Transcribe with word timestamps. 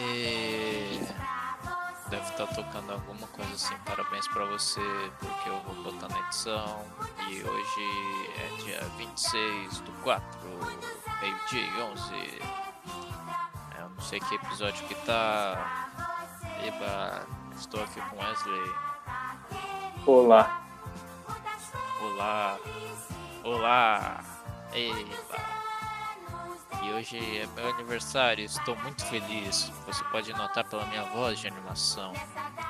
E 0.00 1.00
deve 2.08 2.22
estar 2.30 2.46
tocando 2.46 2.92
alguma 2.92 3.26
coisa 3.28 3.52
assim, 3.52 3.74
parabéns 3.84 4.28
pra 4.28 4.44
você, 4.44 4.80
porque 5.18 5.48
eu 5.48 5.58
vou 5.60 5.74
botar 5.82 6.08
na 6.08 6.20
edição. 6.26 6.84
E 7.28 7.42
hoje 7.42 8.32
é 8.36 8.62
dia 8.62 8.80
26 8.96 9.80
do 9.80 9.90
4, 10.02 10.24
meio-dia 11.20 11.62
e 11.62 11.82
11. 11.82 12.14
É, 13.76 13.80
Eu 13.82 13.88
não 13.90 14.00
sei 14.00 14.20
que 14.20 14.34
episódio 14.36 14.86
que 14.86 14.94
tá. 15.04 15.88
Eba, 16.64 17.26
estou 17.56 17.82
aqui 17.82 18.00
com 18.00 18.16
Wesley. 18.18 18.72
Olá. 20.06 20.62
Olá! 22.00 22.58
Olá! 23.42 24.24
Eba! 24.72 25.47
E 26.88 26.92
hoje 26.92 27.18
é 27.18 27.46
meu 27.48 27.68
aniversário, 27.68 28.42
estou 28.42 28.74
muito 28.76 29.04
feliz. 29.04 29.68
Você 29.84 30.02
pode 30.04 30.32
notar 30.32 30.66
pela 30.70 30.86
minha 30.86 31.04
voz 31.04 31.38
de 31.38 31.46
animação 31.46 32.14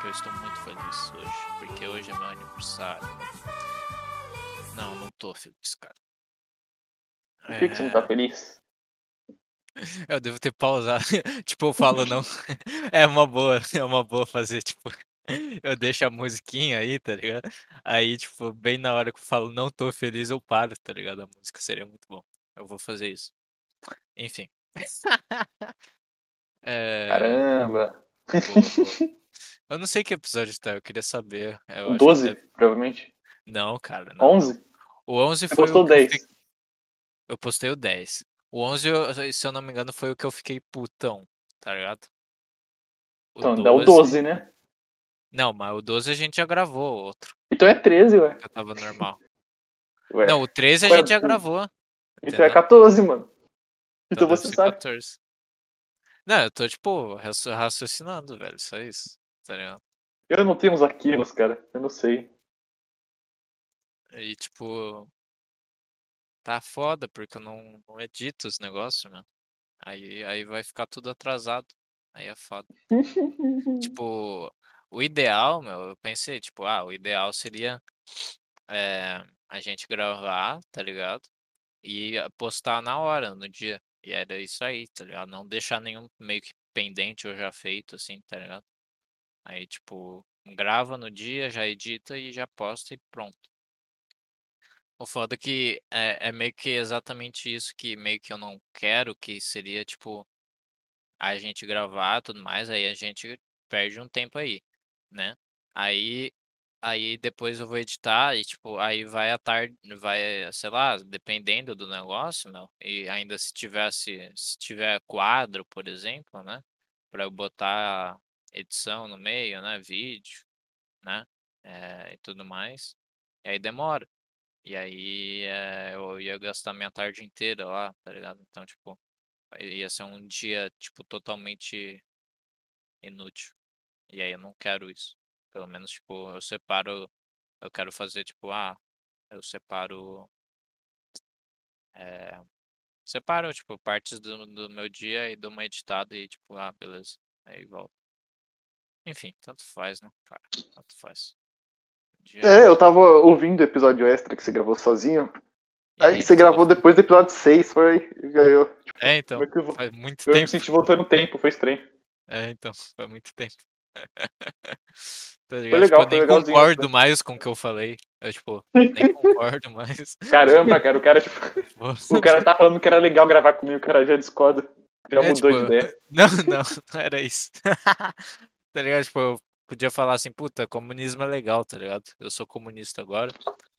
que 0.01 0.07
eu 0.09 0.11
estou 0.11 0.33
muito 0.33 0.57
feliz 0.63 1.13
hoje, 1.15 1.33
porque 1.61 1.87
hoje 1.87 2.11
é 2.11 2.15
meu 2.15 2.27
aniversário. 2.27 3.07
Não, 4.75 4.97
não 4.97 5.09
tô 5.13 5.33
feliz, 5.35 5.77
cara. 5.77 5.95
Por 7.47 7.59
que, 7.61 7.69
que 7.69 7.77
você 7.77 7.83
não 7.85 7.91
tá 7.91 8.05
feliz? 8.05 8.61
É, 9.29 9.35
Eu 10.17 10.21
devo 10.21 10.41
ter 10.41 10.53
pausado. 10.53 11.05
tipo, 11.47 11.67
eu 11.67 11.73
falo 11.73 12.05
não. 12.05 12.23
É 12.91 13.07
uma 13.07 13.25
boa, 13.25 13.61
é 13.73 13.85
uma 13.85 14.03
boa 14.03 14.27
fazer, 14.27 14.63
tipo. 14.63 14.91
Eu 15.63 15.77
deixo 15.77 16.05
a 16.05 16.11
musiquinha 16.11 16.81
aí, 16.81 16.99
tá 16.99 17.15
ligado? 17.15 17.49
Aí, 17.85 18.17
tipo, 18.17 18.53
bem 18.53 18.79
na 18.79 18.95
hora 18.95 19.13
que 19.13 19.21
eu 19.21 19.25
falo 19.25 19.53
não 19.53 19.71
tô 19.71 19.93
feliz, 19.93 20.31
eu 20.31 20.41
paro, 20.41 20.75
tá 20.83 20.93
ligado? 20.93 21.23
A 21.23 21.29
música 21.37 21.61
seria 21.61 21.87
muito 21.87 22.09
bom. 22.09 22.25
Eu 22.57 22.67
vou 22.67 22.79
fazer 22.79 23.11
isso. 23.11 23.38
Enfim. 24.17 24.49
É, 26.63 27.09
Caramba. 27.09 28.05
Eu 29.71 29.79
não 29.79 29.87
sei 29.87 30.03
que 30.03 30.15
episódio 30.15 30.59
tá, 30.59 30.77
eu 30.77 30.81
queria 30.81 31.03
saber. 31.03 31.61
Eu 31.69 31.89
O 31.89 31.91
acho 31.91 31.93
que 31.93 31.99
12, 31.99 32.25
deve- 32.35 32.49
provavelmente. 32.55 33.15
Não, 33.47 33.79
cara, 33.79 34.15
não. 34.15 34.25
11? 34.25 34.65
O 35.07 35.19
11 35.21 35.47
Você 35.47 35.55
foi 35.55 35.65
postou 35.67 35.83
o 35.85 35.87
que 35.87 35.93
eu 35.93 35.97
10. 35.97 36.13
fi- 36.13 36.29
Eu 37.29 37.37
postei 37.39 37.71
o 37.71 37.77
10. 37.77 38.25
O 38.51 38.63
11, 38.63 38.89
eu- 38.89 39.33
se 39.33 39.47
eu 39.47 39.53
não 39.53 39.61
me 39.61 39.71
engano, 39.71 39.93
foi 39.93 40.11
o 40.11 40.17
que 40.17 40.25
eu 40.25 40.31
fiquei 40.31 40.59
putão, 40.73 41.29
tá 41.61 41.75
ligado? 41.75 42.01
O 43.35 43.41
Então, 43.41 43.63
dá 43.63 43.71
o 43.71 43.85
12, 43.85 44.23
né? 44.23 44.51
Não, 45.31 45.53
mas 45.53 45.75
o 45.77 45.83
12 45.83 46.11
a 46.11 46.15
gente 46.15 46.37
já 46.37 46.47
gravou 46.47 47.05
outro, 47.05 47.37
Então 47.53 47.69
é 47.69 47.75
13, 47.75 48.19
ué. 48.19 48.37
que 48.37 48.49
tava 48.49 48.75
normal. 48.75 49.19
Ué, 50.15 50.27
Não, 50.27 50.41
o 50.41 50.49
13 50.49 50.87
a 50.87 50.89
Ué, 50.89 50.97
gente 50.97 51.11
já 51.11 51.21
tu- 51.21 51.25
gravou. 51.25 51.59
então 52.23 52.43
é 52.43 52.49
entendeu? 52.49 52.53
14, 52.55 53.03
mano. 53.03 53.31
Então 54.11 54.29
você 54.29 54.49
sabe. 54.53 54.73
14. 54.73 55.19
Não, 56.27 56.43
eu 56.43 56.51
tô, 56.51 56.69
tipo, 56.69 57.15
raci- 57.15 57.51
raciocinando, 57.51 58.39
velho, 58.39 58.59
só 58.59 58.79
isso, 58.79 59.19
tá 59.45 59.57
ligado? 59.57 59.83
Eu 60.29 60.45
não 60.45 60.57
tenho 60.57 60.75
uns 60.75 60.83
arquivos, 60.83 61.33
cara. 61.33 61.63
Eu 61.73 61.81
não 61.81 61.89
sei. 61.89 62.31
E, 64.13 64.37
tipo, 64.37 65.11
tá 66.43 66.61
foda, 66.61 67.09
porque 67.09 67.39
eu 67.39 67.43
não, 67.43 67.83
não 67.89 68.01
edito 68.01 68.47
os 68.47 68.59
negócios, 68.59 69.11
meu. 69.11 69.23
Aí, 69.81 70.25
aí 70.25 70.45
vai 70.45 70.63
ficar 70.63 70.87
tudo 70.87 71.09
atrasado. 71.09 71.67
Aí 72.13 72.27
é 72.27 72.35
foda. 72.35 72.69
Tipo, 73.81 74.53
o 74.91 75.03
ideal, 75.03 75.63
meu, 75.63 75.91
eu 75.91 75.97
pensei, 75.99 76.41
tipo, 76.41 76.65
ah, 76.65 76.85
o 76.85 76.93
ideal 76.93 77.33
seria 77.33 77.81
eh, 78.69 79.25
a 79.49 79.61
gente 79.61 79.87
gravar, 79.87 80.61
tá 80.71 80.83
ligado? 80.83 81.23
E 81.83 82.19
ah, 82.19 82.29
postar 82.37 82.83
na 82.83 82.99
hora, 82.99 83.35
no 83.35 83.49
dia. 83.49 83.81
E 84.03 84.13
era 84.13 84.39
isso 84.41 84.65
aí, 84.65 84.89
tá 84.89 85.05
ligado? 85.05 85.31
Não 85.31 85.47
deixar 85.47 85.81
nenhum 85.81 86.09
meio 86.19 86.41
que 86.43 86.53
pendente 86.73 87.27
ou 87.29 87.37
já 87.37 87.53
feito, 87.53 87.97
assim, 87.97 88.21
tá 88.29 88.39
ligado? 88.39 88.65
Aí, 89.45 89.67
tipo, 89.67 90.27
grava 90.47 90.99
no 90.99 91.11
dia, 91.11 91.51
já 91.51 91.67
edita 91.67 92.19
e 92.19 92.33
já 92.33 92.47
posta 92.47 92.95
e 92.95 92.99
pronto. 93.11 93.39
O 94.99 95.07
foda 95.07 95.35
é 95.35 95.39
que 95.39 95.83
é, 95.91 96.29
é 96.29 96.33
meio 96.33 96.53
que 96.53 96.71
exatamente 96.71 97.53
isso 97.55 97.73
que 97.77 97.97
meio 97.97 98.21
que 98.21 98.33
eu 98.33 98.39
não 98.39 98.61
quero, 98.73 99.15
que 99.17 99.41
seria, 99.41 99.85
tipo, 99.85 100.27
a 101.19 101.37
gente 101.39 101.67
gravar 101.67 102.23
tudo 102.23 102.43
mais, 102.43 102.71
aí 102.71 102.87
a 102.89 102.95
gente 102.95 103.41
perde 103.69 104.01
um 104.01 104.09
tempo 104.09 104.39
aí, 104.39 104.63
né? 105.11 105.37
Aí, 105.75 106.33
aí 106.83 107.17
depois 107.19 107.61
eu 107.61 107.67
vou 107.69 107.79
editar 107.79 108.37
e, 108.37 108.45
tipo, 108.45 108.79
aí 108.79 109.05
vai 109.05 109.31
a 109.33 109.39
tarde, 109.39 109.77
vai, 109.99 110.21
sei 110.53 110.71
lá, 110.71 110.97
dependendo 110.99 111.75
do 111.75 111.89
negócio, 111.89 112.51
meu, 112.53 112.71
e 112.81 113.09
ainda 113.09 113.37
se 113.39 113.53
tivesse, 113.53 114.31
se 114.37 114.57
tiver 114.59 115.01
quadro, 115.07 115.65
por 115.67 115.89
exemplo, 115.89 116.43
né? 116.43 116.63
Pra 117.11 117.25
eu 117.25 117.31
botar 117.31 118.17
edição 118.53 119.09
no 119.09 119.19
meio, 119.19 119.61
né? 119.63 119.79
Vídeo, 119.81 120.45
né? 121.05 121.27
eh, 121.65 122.15
e 122.15 122.19
tudo 122.19 122.45
mais. 122.45 122.97
E 123.45 123.51
aí 123.51 123.59
demora. 123.59 124.09
E 124.65 124.77
aí 124.77 125.43
eh, 125.45 125.95
eu 125.95 126.21
ia 126.21 126.39
gastar 126.39 126.75
minha 126.75 126.91
tarde 126.91 127.25
inteira 127.25 127.67
lá, 127.67 127.95
tá 128.05 128.13
ligado? 128.13 128.41
Então, 128.51 128.67
tipo, 128.67 128.99
ia 129.61 129.91
ser 129.91 130.05
um 130.05 130.27
dia, 130.27 130.71
tipo, 130.79 131.05
totalmente 131.05 132.03
inútil. 133.03 133.55
E 134.11 134.23
aí 134.23 134.33
eu 134.33 134.39
não 134.41 134.55
quero 134.61 134.91
isso. 134.91 135.18
Pelo 135.59 135.67
menos, 135.67 135.91
tipo, 135.91 136.31
eu 136.31 136.41
separo. 136.41 137.11
Eu 137.61 137.69
quero 137.69 137.91
fazer, 137.91 138.23
tipo, 138.23 138.53
ah, 138.53 138.77
eu 139.29 139.43
separo. 139.43 140.31
eh, 141.97 142.41
separo, 143.05 143.53
tipo, 143.53 143.77
partes 143.81 144.21
do, 144.21 144.47
do 144.47 144.71
meu 144.71 144.89
dia 144.89 145.29
e 145.33 145.35
dou 145.35 145.51
uma 145.51 145.65
editada 145.65 146.17
e, 146.17 146.29
tipo, 146.29 146.57
ah, 146.57 146.71
beleza. 146.79 147.17
Aí 147.45 147.65
volta. 147.65 147.93
Enfim, 149.05 149.35
tanto 149.41 149.65
faz, 149.73 150.01
né, 150.01 150.09
cara? 150.27 150.43
Tanto 150.77 150.97
faz. 150.97 151.35
Dia- 152.21 152.43
É, 152.45 152.67
eu 152.69 152.79
tava 152.79 153.01
ouvindo 153.01 153.59
o 153.59 153.65
episódio 153.65 154.07
extra 154.07 154.37
que 154.37 154.43
você 154.45 154.53
gravou 154.53 154.77
sozinho. 154.77 155.29
Aí 155.99 156.23
você 156.23 156.35
tudo 156.35 156.39
gravou 156.39 156.67
depois 156.67 156.95
do 156.95 157.01
episódio 157.01 157.35
6, 157.35 157.73
foi. 157.73 158.09
Eu, 158.23 158.73
tipo, 158.85 158.99
É, 159.05 159.17
então. 159.19 159.43
é 159.43 159.47
que 159.49 159.59
eu 159.59 159.65
vou- 159.65 159.75
Faz 159.75 159.91
muito 159.91 160.23
eu 160.31 160.35
me 160.35 160.41
tempo. 160.41 160.51
senti 160.53 160.71
voltando 160.71 160.99
no 161.03 161.09
tempo, 161.09 161.37
foi 161.37 161.51
estranho. 161.51 161.85
É, 162.29 162.51
então, 162.51 162.71
faz 162.97 163.09
muito 163.11 163.35
tempo. 163.35 163.57
Tá 165.49 165.57
Foi 165.57 165.63
ligado? 165.63 165.81
legal, 165.81 166.01
tipo, 166.01 166.11
foi 166.11 166.19
eu 166.21 166.27
nem 166.27 166.45
concordo 166.45 166.91
mais 166.91 167.23
com 167.23 167.33
o 167.33 167.39
que 167.39 167.47
eu 167.47 167.55
falei. 167.55 167.97
Eu, 168.21 168.31
tipo, 168.31 168.63
nem 168.75 168.93
concordo 169.15 169.71
mais. 169.71 170.15
Caramba, 170.31 170.79
cara, 170.79 170.99
o 170.99 171.01
cara, 171.01 171.21
tipo, 171.23 171.35
Vou- 171.77 171.95
o 172.19 172.21
cara 172.21 172.45
tá 172.45 172.55
falando 172.55 172.79
que 172.79 172.87
era 172.87 172.99
legal 172.99 173.27
gravar 173.27 173.55
comigo, 173.55 173.79
o 173.79 173.81
cara 173.81 174.05
já 174.05 174.15
discorda. 174.15 174.69
Já 175.11 175.21
É, 175.21 175.29
mudou 175.29 175.35
tipo, 175.51 175.59
de 175.59 175.65
ideia. 175.65 175.97
Não, 176.11 176.27
não, 176.47 176.63
não 176.93 177.01
era 177.01 177.19
isso. 177.23 177.51
Tá 177.63 178.83
ligado? 178.83 179.05
Tipo, 179.05 179.21
eu 179.21 179.41
podia 179.67 179.91
falar 179.91 180.13
assim, 180.15 180.31
puta, 180.31 180.67
comunismo 180.69 181.23
é 181.23 181.27
legal, 181.27 181.65
tá 181.65 181.79
ligado? 181.79 182.05
Eu 182.21 182.31
sou 182.31 182.47
comunista 182.47 183.01
agora. 183.01 183.33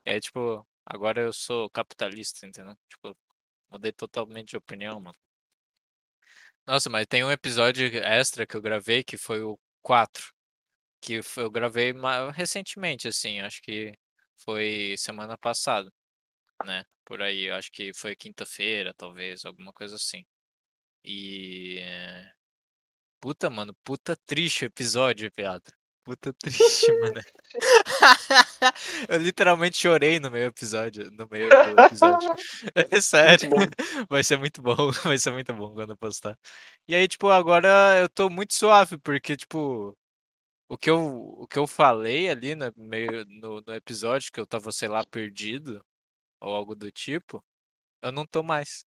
Aí, 0.08 0.20
tipo, 0.20 0.66
agora 0.84 1.22
eu 1.22 1.32
sou 1.32 1.70
capitalista, 1.70 2.48
entendeu? 2.48 2.76
Tipo, 2.90 3.16
mudei 3.70 3.92
totalmente 3.92 4.50
de 4.50 4.58
opinião, 4.58 5.00
mano. 5.00 5.16
Nossa, 6.66 6.90
mas 6.90 7.06
tem 7.06 7.24
um 7.24 7.32
episódio 7.32 7.86
extra 8.04 8.48
que 8.48 8.58
eu 8.58 8.62
gravei 8.62 9.04
que 9.04 9.18
foi 9.18 9.44
o 9.44 9.56
4. 9.82 10.32
Que 11.02 11.22
eu 11.38 11.52
gravei 11.52 11.94
recentemente, 12.34 13.08
assim, 13.08 13.40
acho 13.42 13.62
que 13.64 13.94
foi 14.46 14.96
semana 14.98 15.38
passada, 15.38 15.92
né? 16.66 16.86
Por 17.06 17.22
aí, 17.24 17.50
acho 17.52 17.72
que 17.72 17.94
foi 17.96 18.16
quinta-feira, 18.16 18.94
talvez, 18.96 19.46
alguma 19.46 19.74
coisa 19.74 19.96
assim. 19.98 20.26
E. 21.06 21.80
eh, 21.82 22.32
Puta, 23.22 23.50
mano, 23.50 23.74
puta 23.84 24.18
triste 24.26 24.66
episódio, 24.66 25.32
viado. 25.38 25.72
Puta 26.10 26.34
triste, 26.34 26.92
mano. 26.94 27.22
Eu 29.08 29.20
literalmente 29.20 29.78
chorei 29.78 30.20
no 30.20 30.32
meio 30.32 30.48
episódio, 30.48 31.12
no 31.12 31.28
meio 31.30 31.50
do 31.50 31.82
episódio. 31.82 32.30
É 32.92 33.00
sério. 33.00 33.52
Vai 34.10 34.24
ser 34.24 34.40
muito 34.40 34.60
bom, 34.60 34.90
vai 35.06 35.20
ser 35.20 35.30
muito 35.32 35.54
bom 35.54 35.72
quando 35.72 35.92
eu 35.92 35.98
postar. 35.98 36.36
E 36.88 36.96
aí, 36.96 37.08
tipo, 37.08 37.30
agora 37.30 38.00
eu 38.00 38.10
tô 38.10 38.28
muito 38.28 38.56
suave, 38.56 38.98
porque, 38.98 39.38
tipo, 39.38 39.96
o 40.68 40.76
que 40.80 40.90
eu, 40.90 41.00
o 41.00 41.48
que 41.48 41.60
eu 41.60 41.68
falei 41.68 42.28
ali 42.28 42.56
no 42.56 42.74
meio 42.76 43.24
no, 43.28 43.62
no 43.62 43.76
episódio, 43.76 44.32
que 44.32 44.40
eu 44.40 44.48
tava, 44.48 44.72
sei 44.72 44.88
lá, 44.88 45.06
perdido, 45.06 45.86
ou 46.42 46.56
algo 46.56 46.74
do 46.74 46.92
tipo, 46.92 47.44
eu 48.02 48.12
não 48.12 48.26
tô 48.26 48.42
mais. 48.42 48.84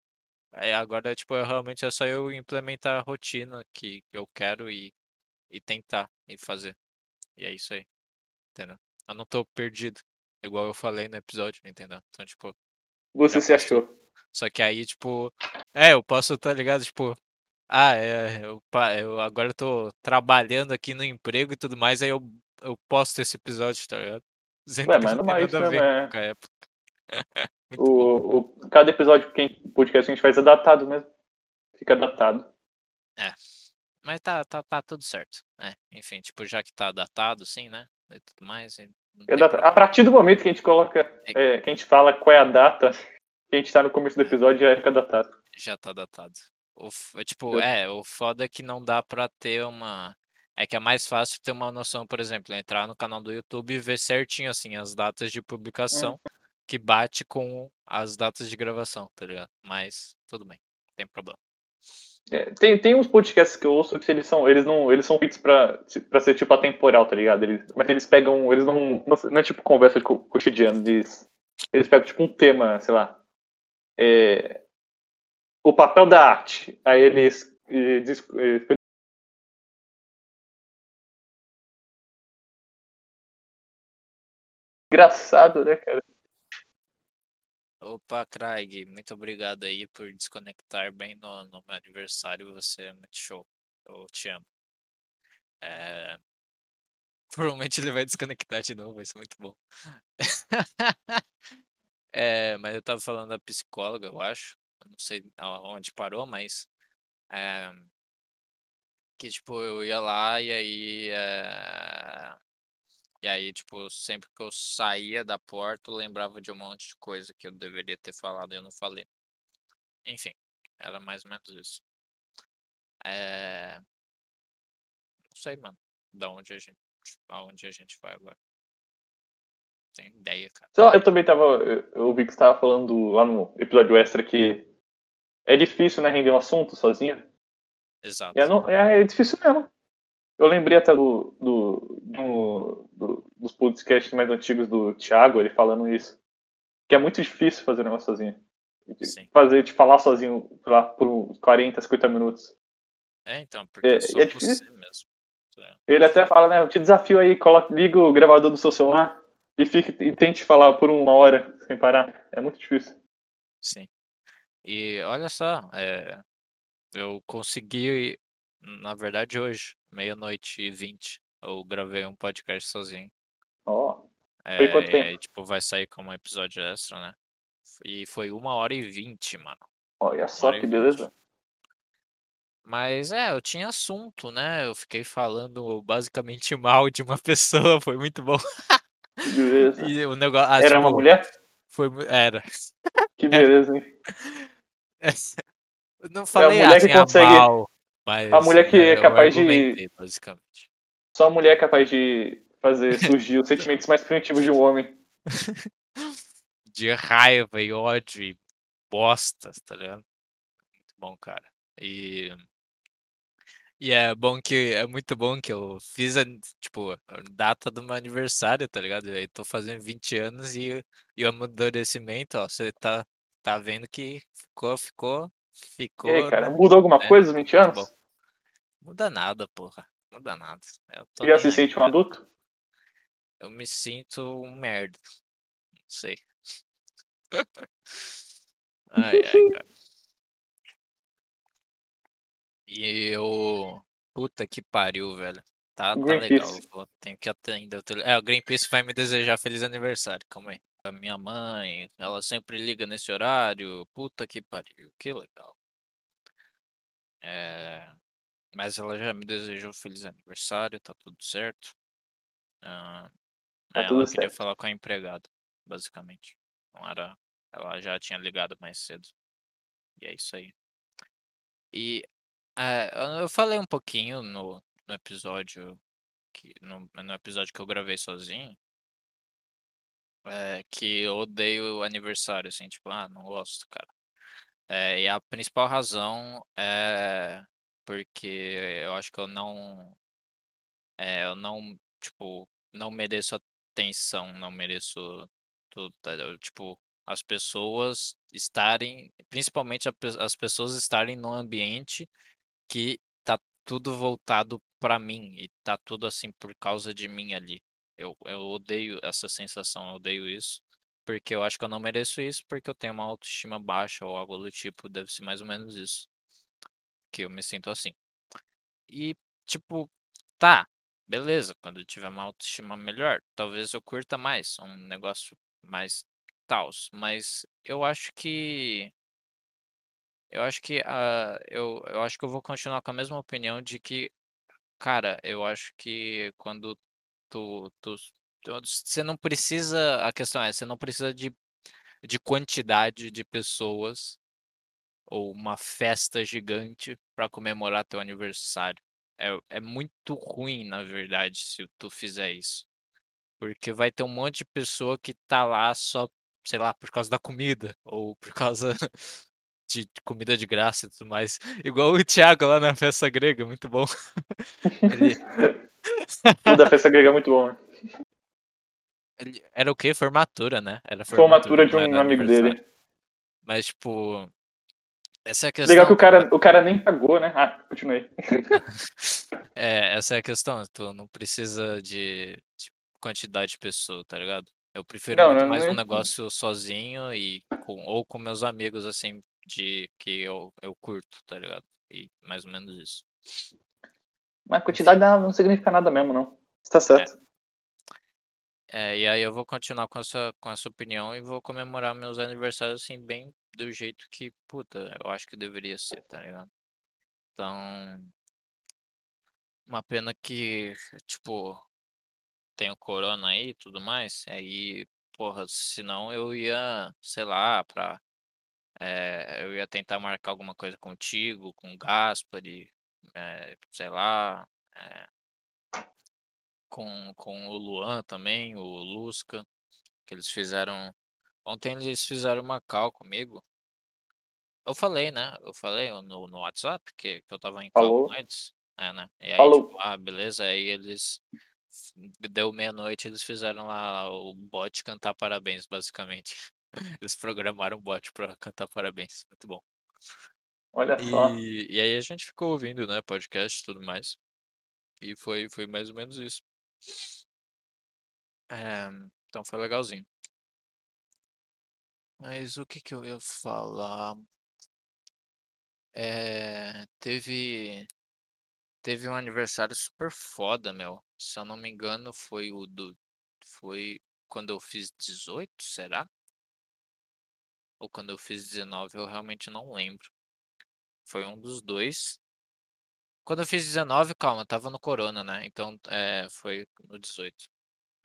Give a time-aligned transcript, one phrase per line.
[0.52, 4.92] Aí agora, tipo, eu, realmente é só eu implementar a rotina que eu quero e,
[5.50, 6.76] e tentar e fazer.
[7.36, 7.86] E é isso aí.
[8.50, 8.76] Entendeu?
[9.08, 10.00] Eu não tô perdido.
[10.44, 12.00] Igual eu falei no episódio, entendeu?
[12.10, 12.54] Então, tipo,
[13.14, 13.88] Você Já se achou.
[14.32, 15.32] só que aí, tipo,
[15.74, 16.84] é, eu posso, tá ligado?
[16.84, 17.16] Tipo,
[17.68, 18.62] ah, é, eu,
[18.98, 22.20] eu agora eu tô trabalhando aqui no emprego e tudo mais, aí eu,
[22.60, 24.22] eu posto esse episódio, tá ligado?
[24.88, 26.36] Ué, mas não tem é isso, nada a né, ver.
[27.78, 31.06] O, o, cada episódio que podcast que a gente faz é datado mesmo.
[31.78, 32.44] Fica datado.
[34.04, 35.42] Mas tá, tá, tá tudo certo.
[35.60, 37.86] É, enfim, tipo, já que tá datado, sim, né?
[38.10, 38.78] E tudo mais.
[38.78, 38.90] e
[39.28, 39.34] É.
[39.66, 42.38] A partir do momento que a gente coloca, é, que a gente fala qual é
[42.38, 42.90] a data,
[43.48, 45.30] que a gente tá no começo do episódio, já fica datado.
[45.56, 46.34] Já tá datado.
[46.74, 50.16] O, é, tipo, é, o foda é que não dá pra ter uma.
[50.56, 53.72] É que é mais fácil ter uma noção, por exemplo, entrar no canal do YouTube
[53.72, 56.20] e ver certinho, assim, as datas de publicação
[56.66, 59.48] que bate com as datas de gravação, tá ligado?
[59.62, 61.38] Mas tudo bem, não tem problema.
[62.30, 65.18] É, tem, tem uns podcasts que eu ouço que eles são, eles não, eles são
[65.18, 65.78] feitos pra,
[66.20, 67.42] ser tipo atemporal, tá ligado?
[67.42, 71.28] Eles, mas eles pegam, eles não, não, é tipo conversa de co- cotidiano, eles,
[71.72, 73.18] eles pegam tipo um tema, sei lá,
[73.98, 74.62] é,
[75.64, 77.50] o papel da arte, aí eles,
[78.04, 78.74] dis- eh,
[84.92, 86.02] engraçado, né, cara?
[87.82, 92.52] Opa, Craig, muito obrigado aí por desconectar bem no, no meu aniversário.
[92.54, 93.46] Você é muito show.
[93.86, 94.46] Eu te amo.
[95.60, 96.18] É,
[97.30, 99.54] Provavelmente ele vai desconectar de novo, vai ser muito bom.
[102.12, 104.56] É, mas eu tava falando da psicóloga, eu acho.
[104.84, 106.68] Eu não sei aonde parou, mas.
[107.32, 107.72] é,
[109.18, 111.08] que, tipo, eu ia lá e aí.
[111.10, 112.36] é,
[113.22, 116.96] E aí, tipo, sempre que eu saía da porta, eu lembrava de um monte de
[116.96, 119.06] coisa que eu deveria ter falado e eu não falei.
[120.04, 120.32] Enfim,
[120.80, 121.80] era mais ou menos isso.
[123.04, 123.78] É...
[123.78, 125.78] Não sei, mano,
[126.12, 126.76] da onde a gente,
[127.28, 128.36] aonde a gente vai agora.
[129.94, 130.70] Tem ideia, cara.
[130.74, 131.42] Sei lá, eu também tava.
[131.62, 134.66] Eu eu vi que você tava falando lá no episódio extra que
[135.44, 137.22] é difícil, né, render um assunto sozinho.
[138.02, 138.36] Exato.
[138.36, 139.70] E é, não- é, é difícil mesmo.
[140.38, 145.88] Eu lembrei até do, do, do- do- dos podcasts mais antigos do Thiago, ele falando
[145.88, 146.18] isso.
[146.88, 148.38] Que é muito difícil fazer um negócio sozinho.
[149.02, 149.28] Sim.
[149.32, 152.54] Fazer, de falar sozinho lá, por uns 40, 50 minutos.
[153.24, 154.66] É, então, porque É- é difícil.
[154.66, 155.08] você mesmo.
[155.58, 156.60] É, Ele até fala, né?
[156.60, 159.20] Eu te desafio aí, coloca, liga o gravador do seu celular
[159.56, 162.26] e, fique, e tente falar por uma hora sem parar.
[162.32, 163.00] É muito difícil.
[163.60, 163.88] Sim.
[164.64, 166.20] E olha só, é,
[166.94, 168.18] eu consegui,
[168.60, 173.10] na verdade, hoje, meia-noite e vinte, eu gravei um podcast sozinho.
[173.66, 174.08] Ó, quanto
[174.44, 174.96] É, tempo?
[174.96, 177.14] e aí, tipo, vai sair como episódio extra, né?
[177.84, 179.58] E foi uma hora e vinte, mano.
[180.00, 181.12] olha só que beleza.
[182.64, 184.66] Mas é, eu tinha assunto, né?
[184.66, 188.38] Eu fiquei falando basicamente mal de uma pessoa, foi muito bom.
[189.20, 189.82] Que beleza.
[189.86, 190.52] E o negócio.
[190.52, 191.30] ah, Era uma tipo, mulher?
[191.68, 192.42] Foi, era.
[193.18, 193.98] Que beleza, hein?
[196.00, 197.70] Eu não falei mulher que assim a consegue- mal,
[198.06, 200.70] mas a mulher que é capaz de- basicamente.
[201.14, 204.96] Só a mulher é capaz de fazer surgir os sentimentos mais primitivos de um homem.
[206.74, 208.38] De raiva e ódio e
[208.90, 210.04] bosta, tá ligado?
[210.72, 211.44] Muito bom, cara.
[211.80, 212.30] E.
[213.80, 214.72] E é bom que.
[214.74, 216.24] É muito bom que eu fiz a,
[216.60, 216.98] tipo, a
[217.32, 219.08] data do meu aniversário, tá ligado?
[219.08, 220.84] E aí tô fazendo 20 anos e,
[221.16, 222.48] e o amadurecimento, ó.
[222.48, 223.04] Você tá,
[223.42, 226.10] tá vendo que ficou, ficou, E ficou.
[226.10, 226.56] aí, cara, né?
[226.56, 227.92] mudou alguma É, coisa nos 20 muito anos?
[228.80, 229.86] Muda nada, porra.
[230.12, 230.60] Muda nada.
[231.18, 232.26] Eu Já se sente um adulto?
[233.40, 234.98] Eu me sinto um merda.
[235.72, 236.16] Não sei.
[238.94, 239.66] Ai, ai, cara.
[242.68, 243.82] E eu.
[244.12, 245.42] Puta que pariu, velho.
[245.74, 246.48] Tá, tá legal.
[246.70, 247.82] Vou, tenho que atender.
[248.04, 250.26] É, o Greenpeace vai me desejar feliz aniversário.
[250.28, 250.60] Calma aí.
[250.84, 253.86] A minha mãe, ela sempre liga nesse horário.
[253.94, 254.92] Puta que pariu.
[254.98, 255.56] Que legal.
[257.22, 257.90] É...
[258.54, 261.74] Mas ela já me desejou feliz aniversário, tá tudo certo.
[262.62, 263.10] Ah,
[263.72, 264.36] Tá é, tudo ela queria certo.
[264.36, 265.28] falar com a empregada,
[265.64, 266.36] basicamente.
[266.74, 267.16] Não era.
[267.52, 269.08] Ela já tinha ligado mais cedo.
[270.00, 270.52] E é isso aí.
[271.72, 272.02] E
[272.94, 275.80] eu- eu falei um pouquinho no, no episódio
[276.32, 278.56] que no, no episódio que eu gravei sozinho.
[280.24, 283.88] é, que eu odeio o aniversário, assim, tipo, ah, não gosto, cara.
[284.68, 287.42] É, e a principal razão é
[287.84, 288.26] porque
[288.84, 289.96] eu acho que eu não.
[290.98, 293.36] É, eu não, tipo, não mereço
[293.72, 295.00] atenção, não mereço
[295.70, 296.12] tudo, tá?
[296.38, 299.88] Tipo, as pessoas estarem, principalmente
[300.20, 302.08] as pessoas estarem num ambiente
[302.68, 307.62] que tá tudo voltado pra mim e tá tudo assim por causa de mim ali.
[307.98, 310.60] Eu, eu odeio essa sensação, eu odeio isso,
[311.04, 314.16] porque eu acho que eu não mereço isso, porque eu tenho uma autoestima baixa ou
[314.16, 316.08] algo do tipo, deve ser mais ou menos isso,
[317.12, 317.92] que eu me sinto assim.
[318.88, 319.16] E,
[319.46, 319.90] tipo,
[320.38, 320.66] tá,
[321.08, 326.04] beleza, quando eu tiver uma autoestima melhor, talvez eu curta mais, um negócio mais
[326.46, 328.92] tals, mas eu acho que
[330.30, 333.60] Eu acho que, ah, eu eu acho que eu vou continuar com a mesma opinião
[333.60, 334.10] de que,
[334.78, 336.76] cara, eu acho que quando
[337.30, 337.96] tu tu
[338.42, 341.34] tu você não precisa a questão é, você não precisa de
[342.04, 344.18] de quantidade de pessoas
[345.12, 348.82] ou uma festa gigante para comemorar teu aniversário.
[349.18, 352.64] É é muito ruim, na verdade, se tu fizer isso.
[353.38, 356.08] Porque vai ter um monte de pessoa que tá lá só,
[356.46, 358.74] sei lá, por causa da comida ou por causa
[359.68, 361.38] de comida de graça e tudo mais.
[361.62, 363.84] Igual o Thiago lá na festa grega, muito bom.
[364.82, 365.14] Ele
[366.46, 367.56] O da festa grega é muito bom, né?
[369.18, 369.92] ele era o quê?
[369.92, 370.80] Formatura, né?
[370.84, 372.64] Era Formatura de não um amigo dele.
[373.44, 374.28] Mas, tipo,
[375.24, 377.32] essa é a Legal que questão o cara, o cara nem pagou, né?
[377.34, 378.10] Ah, continuei.
[379.54, 384.46] É, essa é a questão, tu não precisa de de quantidade de pessoa, tá ligado?
[384.74, 388.42] Eu prefiro Não, não, mais não um é negócio sozinho e com ou com meus
[388.42, 391.64] amigos, assim, de que eu eu curto, tá ligado?
[391.90, 393.04] E mais ou menos isso.
[394.48, 396.38] Mas quantidade não significa nada mesmo, não.
[396.62, 397.21] Você tá certo.
[398.74, 402.18] É, e aí eu vou continuar com essa com essa opinião e vou comemorar meus
[402.18, 406.50] aniversários, assim, bem do jeito que, puta, eu acho que deveria ser, tá ligado?
[407.34, 408.12] Então
[409.66, 410.74] uma pena que,
[411.06, 411.56] tipo,
[412.56, 414.86] tem o corona aí e tudo mais, aí,
[415.16, 418.00] porra, senão eu ia, sei lá, pra
[418.80, 422.70] eh, eu ia tentar marcar alguma coisa contigo, com o Gaspari,
[423.14, 425.06] eh, sei lá, eh
[426.72, 429.46] com com o Luan também, o Lusca,
[430.06, 430.90] que eles fizeram
[431.44, 433.44] ontem eles fizeram uma call comigo.
[434.66, 438.08] Eu falei, né, eu falei no no WhatsApp que que eu estava em Falou.
[438.08, 438.54] com eles.
[438.78, 439.66] É, né, e aí, Falou.
[439.66, 441.20] tipo, ah, beleza, aí eles
[442.30, 446.34] deu meia-noite, eles fizeram lá o bot cantar parabéns, basicamente.
[447.02, 449.60] Eles programaram o bot pra cantar parabéns, muito bom.
[450.72, 451.34] Olha só.
[451.34, 454.16] E e aí a gente ficou ouvindo, né, podcast e tudo mais.
[455.00, 456.42] E foi foi mais ou menos isso.
[458.50, 458.88] É,
[459.28, 460.04] então foi legalzinho.
[462.18, 464.16] Mas o que que eu ia falar?
[465.94, 467.86] Eh, teve
[468.82, 471.02] teve um aniversário super foda, meu.
[471.18, 472.96] Se eu não me engano, foi o do
[473.46, 476.08] foi quando eu fiz 18, será?
[477.78, 480.08] Ou quando eu fiz 19, eu realmente não lembro.
[481.04, 482.18] Foi um dos 2.
[483.24, 487.44] Quando eu fiz 19, calma, estava no corona, né, então, eh, foi no 18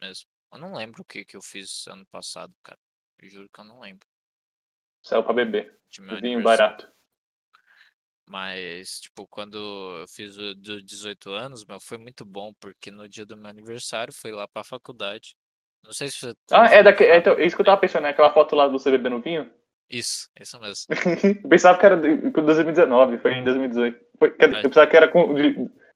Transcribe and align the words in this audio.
mesmo. 0.02 0.28
Eu 0.54 0.60
não 0.60 0.76
lembro 0.76 1.02
o 1.02 1.06
que 1.06 1.26
que 1.26 1.36
eu 1.38 1.42
fiz 1.42 1.88
ano 1.88 2.06
passado, 2.08 2.54
cara. 2.64 2.80
Eu 3.20 3.30
juro 3.30 3.50
que 3.54 3.60
eu 3.60 3.66
não 3.66 3.80
lembro. 3.80 4.08
Saiu 5.04 5.24
pra 5.24 5.34
beber. 5.34 5.80
Vinho 6.22 6.44
barato. 6.44 6.92
Mas, 8.30 9.00
tipo, 9.00 9.26
quando 9.28 9.58
eu 10.02 10.08
fiz 10.08 10.38
o 10.38 10.54
do 10.54 10.82
18 10.84 11.32
anos, 11.32 11.66
meu, 11.66 11.80
foi 11.80 11.98
muito 11.98 12.26
bom, 12.26 12.54
porque 12.60 12.92
no 12.92 13.08
dia 13.08 13.26
do 13.26 13.38
meu 13.38 13.50
aniversário, 13.50 14.14
fui 14.14 14.32
lá 14.32 14.48
pra 14.48 14.64
faculdade. 14.66 15.36
Não 15.84 15.94
sei 15.94 16.10
se 16.10 16.18
você 16.20 16.36
Ah, 16.52 16.66
é 16.68 16.84
daque 16.84 17.06
é 17.06 17.18
então, 17.18 17.40
isso 17.40 17.56
que 17.56 17.62
eu 17.62 17.64
estava 17.64 17.80
pensando, 17.80 18.06
é 18.06 18.10
aquela 18.10 18.34
foto 18.34 18.56
lá 18.56 18.68
de 18.68 18.74
você 18.74 18.92
bebendo 18.92 19.22
vinho? 19.22 19.50
Isso, 19.90 20.30
isso 20.40 20.60
mesmo. 20.60 20.86
Eu 21.44 21.50
pensava 21.50 21.80
que 21.80 21.86
era 21.86 21.98
de 21.98 22.32
com 22.32 22.46
2019, 22.46 23.18
foi 23.20 23.34
em 23.34 23.44
2018. 23.44 24.00
Foi 24.20 24.30
eu 24.30 24.62
pensava 24.62 24.88
que 24.88 24.98
era 24.98 25.08
com 25.08 25.34
de 25.34 25.54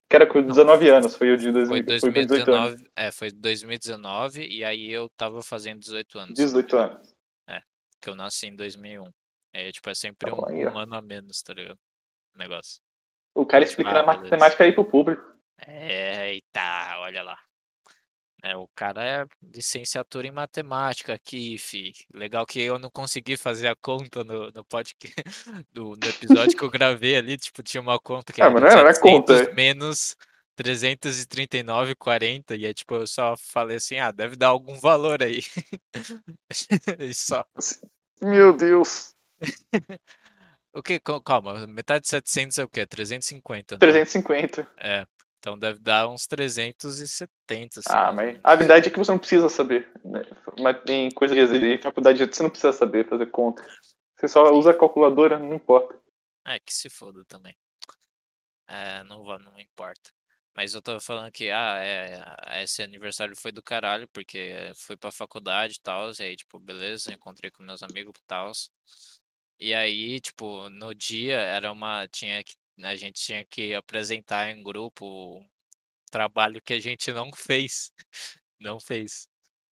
que 0.09 0.15
era 0.15 0.27
com 0.27 0.41
19 0.41 0.89
anos, 0.89 1.15
foi 1.15 1.31
o 1.31 1.37
de 1.37 1.51
dois 1.51 1.69
Foi 1.69 1.81
mil 1.81 1.99
foi 1.99 2.11
com 2.11 2.21
18 2.21 2.51
anos. 2.51 2.69
2019 2.71 2.91
é, 2.95 3.11
foi 3.11 3.31
2019, 3.31 4.47
e 4.47 4.63
aí 4.63 4.91
eu 4.91 5.05
estava 5.05 5.41
fazendo 5.41 5.79
18 5.79 6.19
anos. 6.19 6.35
18 6.35 6.77
anos. 6.77 7.15
É, 7.47 7.61
que 8.01 8.09
eu 8.09 8.15
nasci 8.15 8.47
em 8.47 8.55
2001. 8.55 9.05
É, 9.53 9.71
tipo, 9.71 9.89
é 9.89 9.95
sempre 9.95 10.31
um 10.31 10.35
um 10.35 10.77
ano 10.77 10.95
a 10.95 11.01
menos, 11.01 11.41
tá 11.41 11.53
ligado, 11.53 11.79
o 12.35 12.37
negócio. 12.37 12.81
O 13.35 13.45
cara 13.45 13.63
explicando 13.63 13.97
Ah, 13.97 14.01
a 14.01 14.05
matemática 14.05 14.63
aí 14.63 14.73
pro 14.73 14.85
público. 14.85 15.23
É, 15.65 16.33
eita, 16.33 16.99
olha 16.99 17.23
lá. 17.23 17.37
É, 18.43 18.55
o 18.55 18.67
cara 18.75 19.03
é 19.03 19.25
licenciatura 19.53 20.27
em 20.27 20.31
matemática 20.31 21.13
aqui, 21.13 21.57
fi. 21.59 21.93
Legal 22.11 22.43
que 22.45 22.59
eu 22.59 22.79
não 22.79 22.89
consegui 22.89 23.37
fazer 23.37 23.67
a 23.67 23.75
conta 23.75 24.23
no 24.23 24.49
no 24.51 24.65
podca 24.65 24.95
do 25.71 25.95
no 25.95 26.09
episódio 26.09 26.57
que 26.57 26.63
eu 26.63 26.69
gravei 26.69 27.15
ali, 27.15 27.37
tipo, 27.37 27.61
tinha 27.61 27.81
uma 27.81 27.99
conta 27.99 28.33
que 28.33 28.41
Ah, 28.41 28.45
era 28.45 28.53
mas 28.53 28.73
não 28.73 28.81
era 28.81 28.99
conta. 28.99 29.33
700 29.35 29.55
menos 29.55 30.15
339,40 30.55 32.55
e 32.55 32.65
aí, 32.65 32.73
tipo, 32.73 32.95
eu 32.95 33.05
só 33.05 33.37
falei 33.37 33.77
assim: 33.77 33.99
"Ah, 33.99 34.11
deve 34.11 34.35
dar 34.35 34.47
algum 34.47 34.79
valor 34.79 35.21
aí". 35.21 35.43
E 36.99 37.13
só. 37.13 37.45
Meu 38.21 38.55
Deus. 38.55 39.13
O 40.73 40.81
que? 40.81 41.01
Calma, 41.25 41.67
metade 41.67 42.03
de 42.03 42.09
700 42.09 42.57
é 42.57 42.63
o 42.63 42.69
quê? 42.69 42.87
350, 42.87 43.75
né? 43.75 43.79
350. 43.79 44.65
É, 44.77 45.05
então 45.41 45.57
deve 45.57 45.79
dar 45.79 46.07
uns 46.07 46.27
370, 46.27 47.79
assim, 47.79 47.89
Ah, 47.89 48.13
mas 48.13 48.39
a 48.43 48.55
verdade 48.55 48.87
é 48.87 48.91
que 48.91 48.99
você 48.99 49.11
não 49.11 49.17
precisa 49.17 49.49
saber, 49.49 49.91
né. 50.05 50.21
Mas 50.59 50.79
tem 50.83 51.09
coisa 51.09 51.33
de 51.33 51.59
de 51.59 51.81
faculdade 51.81 52.23
você 52.23 52.43
não 52.43 52.49
precisa 52.51 52.71
saber 52.71 53.09
fazer 53.09 53.25
conta. 53.25 53.65
Você 54.15 54.27
só 54.27 54.53
usa 54.53 54.69
a 54.69 54.77
calculadora, 54.77 55.39
não 55.39 55.55
importa. 55.55 55.99
É, 56.45 56.59
que 56.59 56.71
se 56.71 56.91
foda 56.91 57.25
também. 57.25 57.55
É, 58.67 59.03
não 59.03 59.23
não 59.39 59.59
importa. 59.59 60.11
Mas 60.55 60.75
eu 60.75 60.79
estava 60.79 60.99
falando 60.99 61.31
que, 61.31 61.49
ah, 61.49 61.79
eh, 61.83 62.63
esse 62.63 62.83
aniversário 62.83 63.35
foi 63.35 63.51
do 63.51 63.63
caralho, 63.63 64.07
porque 64.09 64.71
fui 64.75 64.95
pra 64.95 65.11
faculdade 65.11 65.75
e 65.77 65.81
tals, 65.81 66.19
e 66.19 66.23
aí, 66.23 66.35
tipo, 66.35 66.59
beleza, 66.59 67.11
encontrei 67.13 67.49
com 67.49 67.63
meus 67.63 67.81
amigos 67.81 68.13
e 68.19 68.27
tals. 68.27 68.69
E 69.59 69.73
aí, 69.73 70.19
tipo, 70.19 70.69
no 70.69 70.93
dia 70.93 71.37
era 71.39 71.71
uma 71.71 72.07
tinha 72.07 72.43
que 72.43 72.55
a 72.83 72.95
gente 72.95 73.21
tinha 73.21 73.45
que 73.45 73.73
apresentar 73.73 74.49
em 74.49 74.63
grupo 74.63 75.45
trabalho 76.09 76.61
que 76.61 76.73
a 76.73 76.79
gente 76.79 77.11
não 77.11 77.31
fez, 77.35 77.91
não 78.59 78.79
fez. 78.79 79.27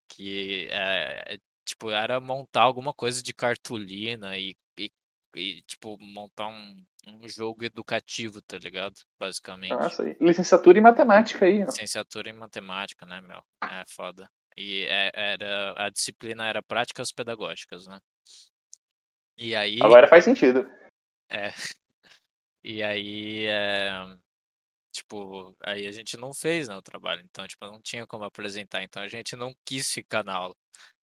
Que, 0.08 0.68
eh, 0.72 1.38
tipo, 1.66 1.92
era 1.92 2.20
montar 2.20 2.64
alguma 2.64 2.94
coisa 2.94 3.22
de 3.22 3.34
cartolina 3.34 4.38
e 4.38 4.56
e 4.78 4.92
e, 5.36 5.62
tipo, 5.64 5.98
montar 6.00 6.48
um 6.48 6.84
um 7.08 7.28
jogo 7.28 7.64
educativo, 7.64 8.42
tá 8.42 8.58
ligado, 8.58 8.96
basicamente. 9.20 9.72
Nossa. 9.72 10.04
Licenciatura 10.20 10.78
em 10.78 10.82
matemática 10.82 11.46
aí, 11.46 11.64
ó. 11.64 11.66
Licenciatura 11.66 12.30
em 12.30 12.34
matemática, 12.34 13.06
né, 13.06 13.22
meu. 13.22 13.42
É 13.64 13.84
foda. 13.88 14.30
E 14.56 14.86
é 14.86 15.12
era 15.14 15.74
a 15.78 15.90
disciplina 15.90 16.48
era 16.48 16.62
práticas 16.62 17.12
pedagógicas, 17.12 17.88
né. 17.88 18.00
E 19.38 19.56
aí 19.56 19.80
Agora 19.82 20.08
faz 20.08 20.26
sentido. 20.26 20.70
É. 21.30 21.54
E 22.64 22.84
aí, 22.84 23.46
eh, 23.48 24.18
tipo, 24.92 25.56
aí 25.64 25.88
a 25.88 25.92
gente 25.94 26.18
não 26.18 26.34
fez, 26.34 26.68
né, 26.70 26.76
o 26.78 26.82
trabalho, 26.82 27.22
então, 27.24 27.48
tipo, 27.48 27.66
não 27.66 27.82
tinha 27.82 28.08
como 28.08 28.26
apresentar, 28.26 28.84
então 28.84 29.04
a 29.04 29.08
gente 29.10 29.36
não 29.36 29.54
quis 29.66 29.92
ficar 29.92 30.24
na 30.24 30.34
aula. 30.36 30.56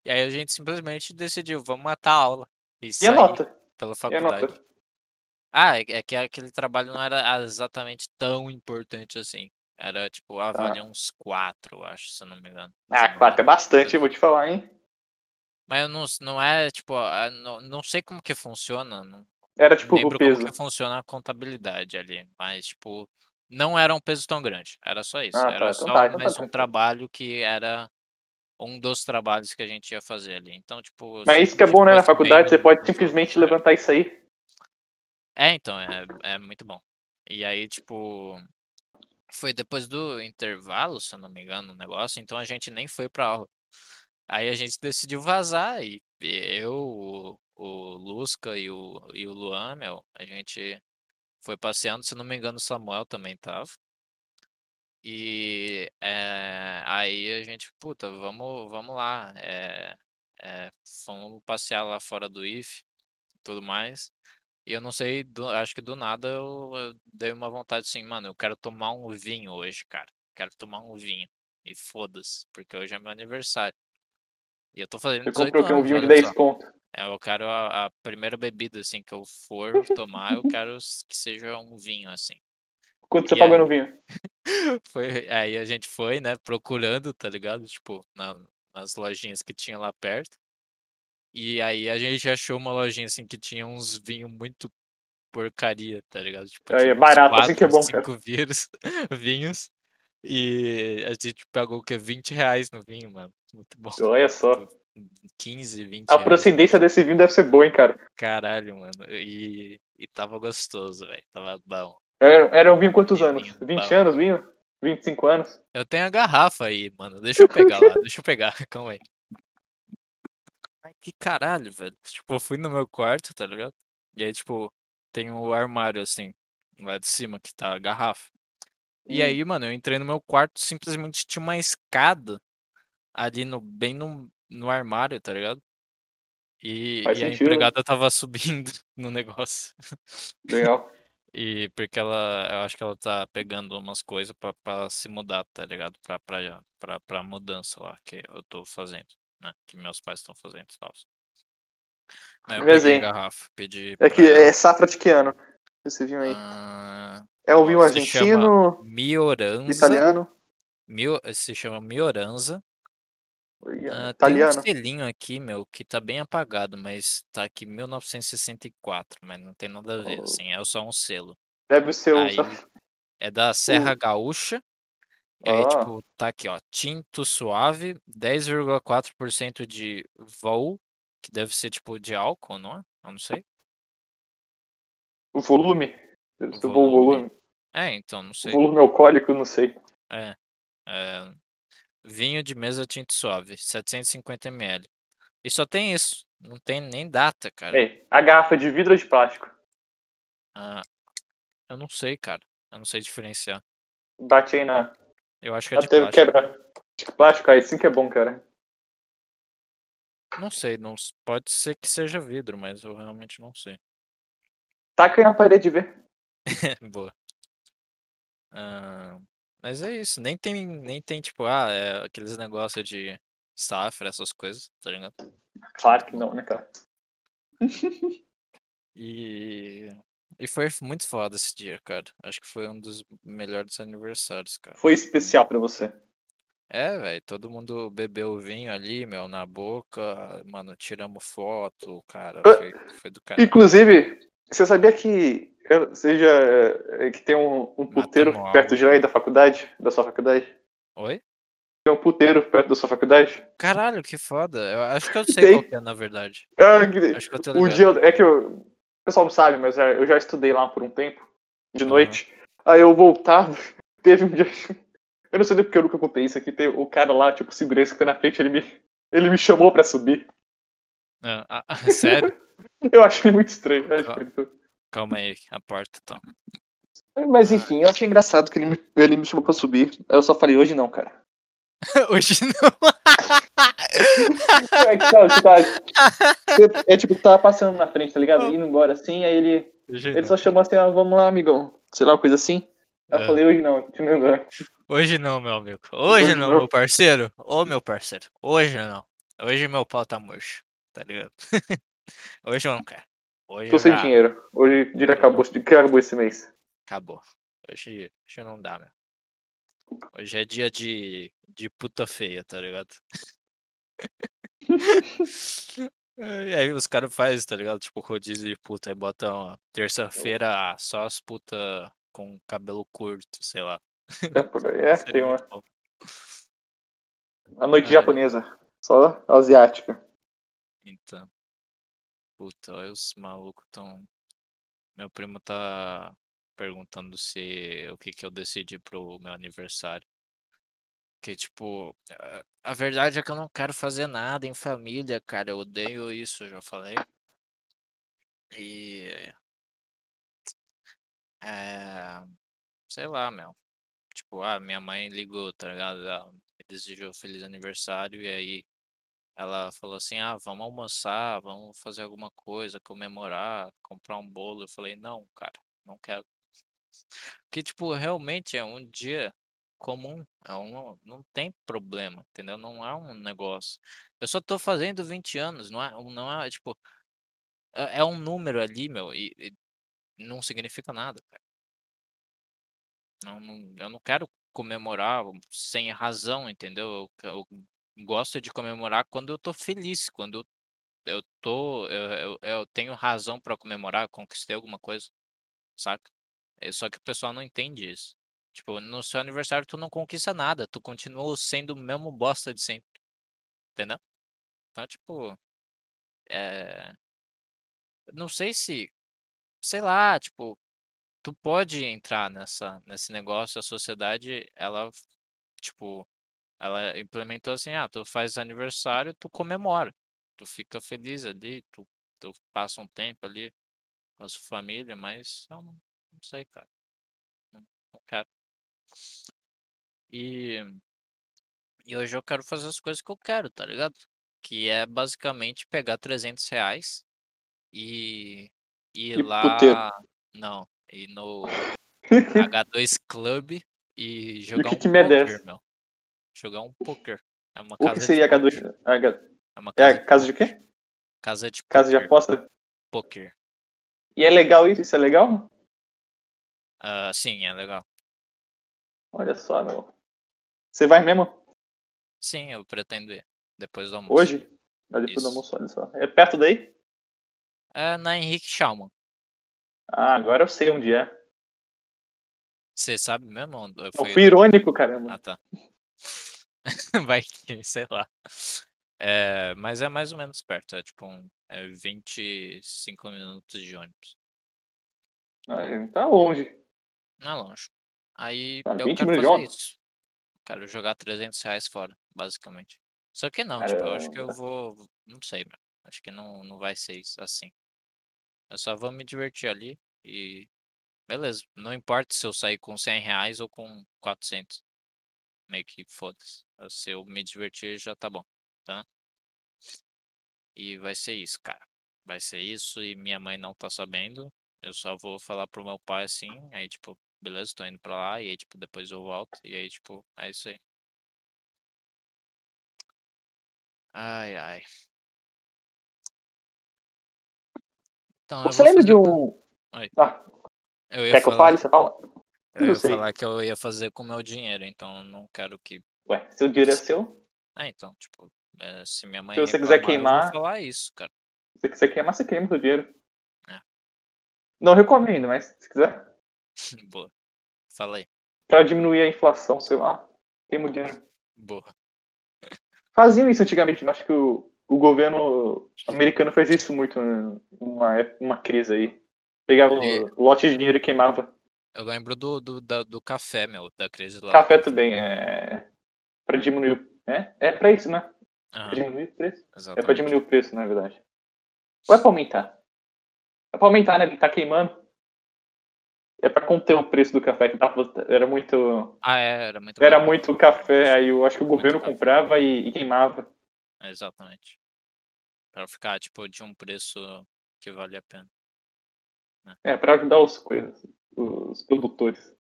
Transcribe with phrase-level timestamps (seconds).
[0.04, 2.48] E aí a gente simplesmente decidiu: "Vamos matar a aula",
[2.82, 3.44] e E a nota?
[3.78, 4.48] pela E a faculdade.
[4.48, 4.64] nota?
[5.52, 9.50] Ah, é é que aquele trabalho não era exatamente tão importante assim.
[9.78, 10.88] Era tipo, ah, valia Tá.
[10.90, 12.74] uns 4, eu acho, se não me engano.
[12.90, 14.68] Ah, 4 é bastante, eu vou te falar, hein.
[15.68, 19.26] Mas eu não não é tipo, ah, não não sei como que funciona, não
[19.58, 20.54] Era tipo o lembro como que peso.
[20.54, 23.08] funciona a contabilidade ali, mas tipo,
[23.48, 26.06] não era um peso tão grande, era só isso, Ah era tá, então só tá,
[26.06, 26.50] então tá mais um tranquilo.
[26.52, 27.90] trabalho que era
[28.60, 30.54] um dos trabalhos que a gente ia fazer ali.
[30.54, 33.36] Então, tipo, Mas a isso que é bom, né, na bem faculdade, você pode simplesmente
[33.36, 33.40] é.
[33.40, 34.22] levantar isso aí.
[35.34, 36.80] É, então, é é muito bom.
[37.28, 38.40] E aí, tipo,
[39.32, 42.88] foi depois do intervalo, se eu não me engano, o negócio, então a gente nem
[42.88, 43.48] foi pra aula.
[44.28, 50.04] Aí a gente decidiu vazar e eu, o Lusca e o e o Luan, meu,
[50.14, 50.80] a gente
[51.42, 53.66] foi passeando, se não me engano o Samuel também estava.
[55.04, 59.94] E, eh, aí a gente: "Puta, vamos vamos lá, eh
[60.42, 60.70] eh,
[61.06, 62.82] vamos passear lá fora do IF,
[63.36, 64.12] e tudo mais".
[64.66, 68.04] E eu não sei, do acho que do nada eu eu dei uma vontade assim:
[68.04, 71.28] "Mano, eu quero tomar um vinho hoje, cara, quero tomar um vinho,
[71.64, 73.76] e foda-se, porque hoje é meu aniversário".
[74.74, 75.72] E eu tô fazendo Você comprou 18 o quê?
[75.72, 76.34] Um anos, vinho de olha 10 só.
[76.34, 76.66] conto.
[76.96, 81.16] É, eu quero a a primeira bebida, assim, que eu for tomar, eu quero que
[81.16, 82.34] seja um vinho, assim.
[83.08, 83.98] Quanto você E pagou no vinho?
[84.90, 88.34] foi aí a gente foi, né, procurando, tá ligado, tipo, na
[88.74, 90.36] nas lojinhas que tinha lá perto.
[91.32, 94.70] E aí a gente achou uma lojinha, assim, que tinha uns vinho muito
[95.32, 97.82] porcaria, tá ligado, tipo, Aí é barato, assim que é 4, bom.
[97.82, 98.68] 5 viros
[99.18, 99.70] vinhos,
[100.22, 101.94] e a gente pagou o quê?
[101.94, 103.90] R$20 no vinho, mano, muito bom.
[104.00, 104.66] Olha só.
[104.96, 106.88] Tipo, 15, vinte A reais no procedência vinho.
[106.88, 107.98] desse vinho deve ser boa, hein, cara.
[108.16, 111.96] Caralho, mano, e e estava gostoso, velho, estava bom.
[112.20, 113.42] Era era um vinho quantos Que anos?
[113.42, 113.94] vinho 20 bom.
[113.94, 114.48] anos vinho?
[114.82, 115.60] 25 anos?
[115.74, 118.98] Eu tenho a garrafa aí, mano, deixa eu pegar lá, deixa eu pegar, calma aí.
[120.82, 121.96] Ai, que caralho, velho.
[122.04, 123.74] Tipo, eu fui no meu quarto, tá ligado,
[124.16, 124.72] e aí, tipo,
[125.12, 126.32] tem o armário, assim,
[126.80, 128.30] lá de cima que tá a garrafa.
[129.06, 129.24] E Hum.
[129.26, 132.40] aí, mano, eu entrei no meu quarto, simplesmente tinha uma escada
[133.14, 135.62] ali no bem no no armário, tá ligado.
[136.62, 137.44] E e a sentido.
[137.44, 139.74] empregada estava subindo no negócio.
[140.50, 140.90] Legal.
[141.38, 145.44] E porque ela eu acho que ela tá pegando umas coisa pra pra se mudar,
[145.52, 149.06] tá ligado, pra pra pra pra mudança lá que eu tô fazendo,
[149.42, 151.04] né, que meus pais estão fazendo e tals.
[152.48, 153.00] Aí eu peguei a Resenha.
[153.00, 155.34] garrafa, pedi É pra que é safra de que ano,
[155.84, 156.32] esse vinho aí?
[156.32, 160.28] Hã, É um ó, vinho argentino, Mioranza, italiano?
[160.88, 162.62] Mio se chama Mioranza.
[163.66, 164.62] Olha, Hã, tem um italiano.
[164.62, 170.00] selinho aqui, meu, que tá bem apagado, mas tá aqui 1964, mas não tem nada
[170.00, 170.22] a ver, Oh.
[170.22, 171.36] assim, é só um selo.
[171.68, 172.36] Deve ser o Aí
[173.20, 173.52] é da
[173.90, 174.62] Serra o Gaúcha,
[175.44, 175.68] e aí, Ah.
[175.68, 180.78] tipo, tá aqui, ó, tinto suave, 10,4% de vol,
[181.22, 182.82] que deve ser tipo de álcool, não é?
[183.04, 183.44] Eu não sei.
[185.34, 185.94] O volume?
[186.40, 186.90] O o volume?
[186.90, 187.30] volume.
[187.74, 188.52] É, então, não O sei.
[188.52, 189.74] volume alcoólico, não sei.
[190.10, 190.34] É,
[190.88, 191.34] eh,
[192.06, 194.88] vinho de mesa tinto suave, 750 ml.
[195.44, 197.78] E só tem isso, não tem nem data, cara.
[197.80, 199.50] É, a garrafa é de vidro ou de plástico?
[200.54, 200.82] Ah,
[201.68, 202.40] eu não sei, cara,
[202.70, 203.62] eu não sei diferenciar.
[204.18, 204.92] Bate aí na
[205.42, 206.24] Eu acho que é de até plástico.
[206.24, 206.66] quebra.
[206.98, 208.42] De plástico, aí sim que é bom, cara.
[210.38, 213.78] Não sei, não pode ser que seja vidro, mas eu realmente não sei.
[214.94, 215.94] Taca aí na parede e vê.
[216.90, 217.12] Boa.
[218.52, 219.20] Hã,
[219.66, 223.18] mas é isso, nem tem nem tem tipo, ah, eh, aqueles negócio de
[223.52, 225.12] safra, essas coisas, tá ligado.
[225.74, 226.70] Claro que não, né, cara.
[228.98, 229.90] E
[230.38, 232.04] e foi muito foda esse dia, cara.
[232.22, 234.78] Acho que foi um dos melhores aniversários, cara.
[234.78, 235.92] Foi especial pra você.
[236.70, 242.54] É, velho, todo mundo bebeu vinho ali, meu, na boca, mano, tiramos foto, cara, Hã,
[242.54, 243.46] foi foi do caralho.
[243.46, 249.00] inclusive, você sabia que eu seja que tem um um puteiro Matamos perto de aí
[249.00, 250.46] da faculdade, da sua faculdade?
[250.96, 251.20] Oi?
[251.84, 253.46] Tem um puteiro perto da sua faculdade?
[253.58, 255.52] Caralho, que foda, eu acho que eu sei Tem.
[255.52, 256.48] qual que é, na verdade.
[256.58, 258.00] Ah, que Acho que eu tô o ligado.
[258.00, 260.82] dia é que eu o pessoal não sabe, mas, eh, eu já estudei lá por
[260.82, 261.24] um tempo,
[261.72, 261.90] de Aham.
[261.90, 263.56] noite, aí eu voltava,
[264.02, 264.46] teve um dia
[265.30, 267.52] eu não sei nem porque eu nunca contei isso aqui, tem o cara lá, tipo,
[267.54, 268.80] segurança que foi na frente, ele me
[269.12, 270.26] ele me chamou pra subir.
[271.22, 272.34] Hã, ah, sério?
[272.92, 274.48] Eu achei muito estranho, né, Ca tipo
[274.96, 276.18] calma aí, a porta então.
[277.28, 280.34] Mas enfim, eu achei engraçado que ele me ele me chamou pra subir, eu só
[280.34, 281.12] falei: "Hoje não, cara".
[282.08, 282.70] Hoje não.
[284.88, 285.56] É que sabe, tá
[286.56, 290.08] você é tipo, tava passando na frente, tá ligado, indo embora assim, aí ele Hoje
[290.08, 290.28] ele não.
[290.28, 292.66] só chamou assim: "Ah, vamos lá amigão", sei lá, uma coisa assim.
[293.10, 293.26] Eu Hã.
[293.26, 294.46] falei: "Hoje não", continuei andando.
[294.88, 295.80] Hoje não, meu amigo.
[295.92, 296.58] Hoje Hoje não, não.
[296.58, 297.30] meu parceiro.
[297.36, 299.04] Ô, meu parceiro, hoje não.
[299.42, 300.62] Hoje meu pau tá murcho,
[300.94, 301.32] tá ligado.
[302.44, 303.02] Hoje eu não quero.
[303.48, 304.42] Hoje Tô sem dinheiro.
[304.52, 306.52] Hoje o dinheiro acabou, acabou esse mês.
[306.86, 307.20] acabou.
[307.70, 308.88] Hoje, hoje não dá, meu.
[310.18, 312.94] Hoje é dia de, de puta feia, tá ligado?
[316.18, 317.78] E aí os caras fazem, tá ligado?
[317.78, 318.88] Tipo, rodízio de puta.
[318.88, 323.78] Aí botam terça-feira só as puta com cabelo curto, sei lá.
[324.22, 324.92] É.
[324.92, 325.36] É, tem uma.
[325.36, 325.62] bom.
[327.58, 327.92] A noite É.
[327.92, 328.58] japonesa.
[328.80, 330.02] Só asiática.
[330.86, 331.30] Então.
[332.38, 334.06] Puta, olha os malucos tão.
[334.96, 336.14] Meu primo tá
[336.56, 340.06] perguntando se o que que eu decidi pro meu aniversário.
[341.20, 341.94] Que, tipo,
[342.64, 345.50] a- verdade é que eu não quero fazer nada em família, cara.
[345.50, 346.94] Eu odeio isso, eu já falei.
[348.56, 349.32] E.
[351.42, 352.22] É.
[352.88, 353.56] Sei lá, meu.
[354.14, 356.00] Tipo, ah, minha mãe ligou, tá ligado?
[356.08, 358.66] Ela me desejou feliz aniversário e aí
[359.36, 364.64] ela falou assim: ah, vamos almoçar, vamos fazer alguma coisa, comemorar, comprar um bolo.
[364.64, 365.52] Eu falei: não, cara,
[365.84, 366.24] não quero.
[367.44, 369.32] Porque, tipo, realmente é um dia
[369.78, 372.56] comum, é um, não tem problema, entendeu?
[372.58, 373.78] Não é um negócio.
[374.20, 376.76] Eu só tô fazendo 20 anos, não é, não é tipo,
[377.74, 379.52] é, é um número ali, meu, e, e
[380.18, 381.42] não significa nada, cara.
[383.24, 387.10] Não, não- eu não quero comemorar sem razão, entendeu?
[387.22, 387.46] Eu, eu
[388.04, 390.40] gosto de comemorar quando eu tô feliz, quando
[391.06, 395.08] eu, eu tô, eu, eu, eu tenho razão pra comemorar, conquistei alguma coisa,
[395.76, 396.10] saca?
[396.60, 398.16] É só que o pessoal não entende isso.
[398.52, 402.62] Tipo, no seu aniversário tu não conquista nada, tu continua sendo o mesmo bosta de
[402.62, 402.88] sempre,
[403.72, 403.98] entendeu?
[404.72, 405.38] Então, tipo,
[406.28, 406.92] é...
[408.12, 408.90] não sei se,
[409.60, 410.58] sei lá, tipo,
[411.22, 414.90] tu pode entrar nessa, nesse negócio, a sociedade, ela,
[415.60, 416.06] tipo,
[416.58, 419.94] ela implementou assim, ah, tu faz aniversário, tu comemora,
[420.36, 421.86] tu fica feliz ali, tu,
[422.18, 423.52] tu passa um tempo ali
[424.16, 426.68] com a sua família, mas eu não, não sei, cara,
[427.52, 427.60] não,
[427.92, 428.28] não quero.
[430.10, 430.64] E,
[431.84, 433.94] e hoje eu quero fazer as coisas que eu quero, tá ligado?
[434.42, 437.04] Que é basicamente pegar 300 reais
[437.72, 438.50] e
[438.94, 439.26] ir E puteiro.
[439.26, 439.90] lá,
[440.34, 441.44] não, ir no
[442.50, 443.60] H2 Club
[443.96, 445.60] e jogar que um é poker, meu.
[446.36, 447.18] Jogar um poker.
[447.54, 448.50] É uma O que casa de seria poker.
[448.52, 448.78] H2?
[448.84, 449.08] H...
[449.56, 450.62] É uma É casa a casa de quê?
[451.22, 452.06] casa de Casa de poker.
[452.06, 452.50] aposta?
[452.90, 453.34] poker.
[454.14, 454.82] E é legal isso?
[454.82, 455.50] Isso é legal?
[456.78, 457.86] Ah, sim, é legal.
[459.12, 459.90] Olha só, meu.
[460.70, 461.42] Você vai mesmo?
[462.20, 463.26] Sim, eu pretendo ir.
[463.56, 464.20] Depois do almoço.
[464.22, 464.58] Hoje?
[464.92, 465.28] Ah, depois do Isso.
[465.28, 465.90] almoço, olha só.
[465.94, 466.74] É perto daí?
[467.74, 468.90] É na Henrique Schaumann.
[469.88, 471.10] Ah, agora eu sei onde é.
[472.74, 473.56] Você sabe mesmo?
[473.56, 475.14] onde Eu foi fui irônico, caramba.
[475.14, 475.38] Ah, tá.
[477.06, 478.08] Vai que, sei lá.
[478.98, 480.76] É, mas é mais ou menos perto.
[480.76, 484.16] É tipo um, é 25 minutos de ônibus.
[485.48, 486.56] Ah, tá longe.
[487.18, 487.70] Não é longe.
[488.16, 489.54] Aí Ah, eu 20 quero fazer ônibus?
[489.54, 489.78] isso.
[490.44, 492.78] Quero jogar 300 reais fora, basicamente.
[493.12, 494.88] Só que não, Cara, tipo, eu acho que eu vou.
[495.06, 495.58] Não sei, meu.
[495.84, 497.50] Acho que não, não vai ser isso assim.
[498.50, 500.48] Eu só vou me divertir ali e.
[501.08, 501.44] Beleza.
[501.54, 504.62] Não importa se eu sair com 100 reais ou com 400.
[505.48, 506.44] Meio que foda-se.
[506.68, 508.24] Se eu me divertir já tá bom,
[508.64, 508.84] tá?
[510.54, 511.64] E vai ser isso, cara.
[512.04, 514.32] Vai ser isso e minha mãe não tá sabendo.
[514.62, 518.22] Eu só vou falar pro meu pai assim, aí tipo, beleza, tô indo pra lá,
[518.22, 520.58] e aí tipo, depois eu volto, e aí tipo, é isso aí.
[523.92, 524.62] Ai, ai.
[528.24, 529.40] Então, Você lembra de um.
[529.74, 529.90] Oi.
[529.96, 530.24] Ah,
[530.90, 531.58] Eu quer que eu falar, fale?
[531.58, 531.96] Você fala?
[532.58, 532.90] Eu Eu ia sei.
[532.90, 535.82] falar que eu ia fazer com o meu dinheiro, então eu não quero que.
[536.08, 537.22] Ué, seu dinheiro é seu.
[537.54, 540.60] Ah, então, tipo, é, se minha mãe Se você quiser reclamar, eu queimar- vou falar
[540.60, 541.10] isso, cara.
[541.58, 542.94] Se você queimar, você queima seu dinheiro.
[543.48, 543.58] É.
[544.60, 546.06] Não recomendo, mas se quiser.
[546.88, 547.10] Boa.
[547.76, 548.06] Fala aí.
[548.48, 550.06] Pra diminuir a inflação, sei lá.
[550.48, 551.02] Queima o dinheiro.
[551.36, 551.64] Boa.
[552.94, 553.82] Faziam isso antigamente.
[553.84, 556.98] eu Acho que o, o governo americano fez isso muito
[557.60, 559.02] numa, ép- numa crise aí.
[559.46, 561.34] Pegava o lote de dinheiro e queimava.
[561.76, 564.32] Eu lembro do, do, da- do café, meu, da crise lá.
[564.32, 565.68] Café também é.
[566.24, 567.10] Pra diminuir o.
[567.10, 568.00] É, é pra isso, né?
[568.50, 569.42] Pra Aham, diminuir o preço.
[569.42, 569.96] É pra exatamente.
[569.96, 571.00] diminuir o preço, na verdade.
[571.88, 572.58] Ou é pra aumentar?
[573.52, 574.06] É pra aumentar, né?
[574.06, 574.74] Ele tá queimando.
[576.22, 578.98] É pra conter o preço do café, que tava, era muito.
[579.02, 580.06] Ah, é, era muito Era barato.
[580.06, 581.92] muito café, aí eu acho que o Muito governo café.
[581.92, 583.30] comprava e, e queimava.
[583.82, 584.58] Exatamente.
[585.52, 586.98] Pra ficar, tipo, de um preço
[587.60, 588.26] que vale a pena.
[589.62, 590.84] É, pra ajudar os coisas,
[591.16, 592.32] os produtores.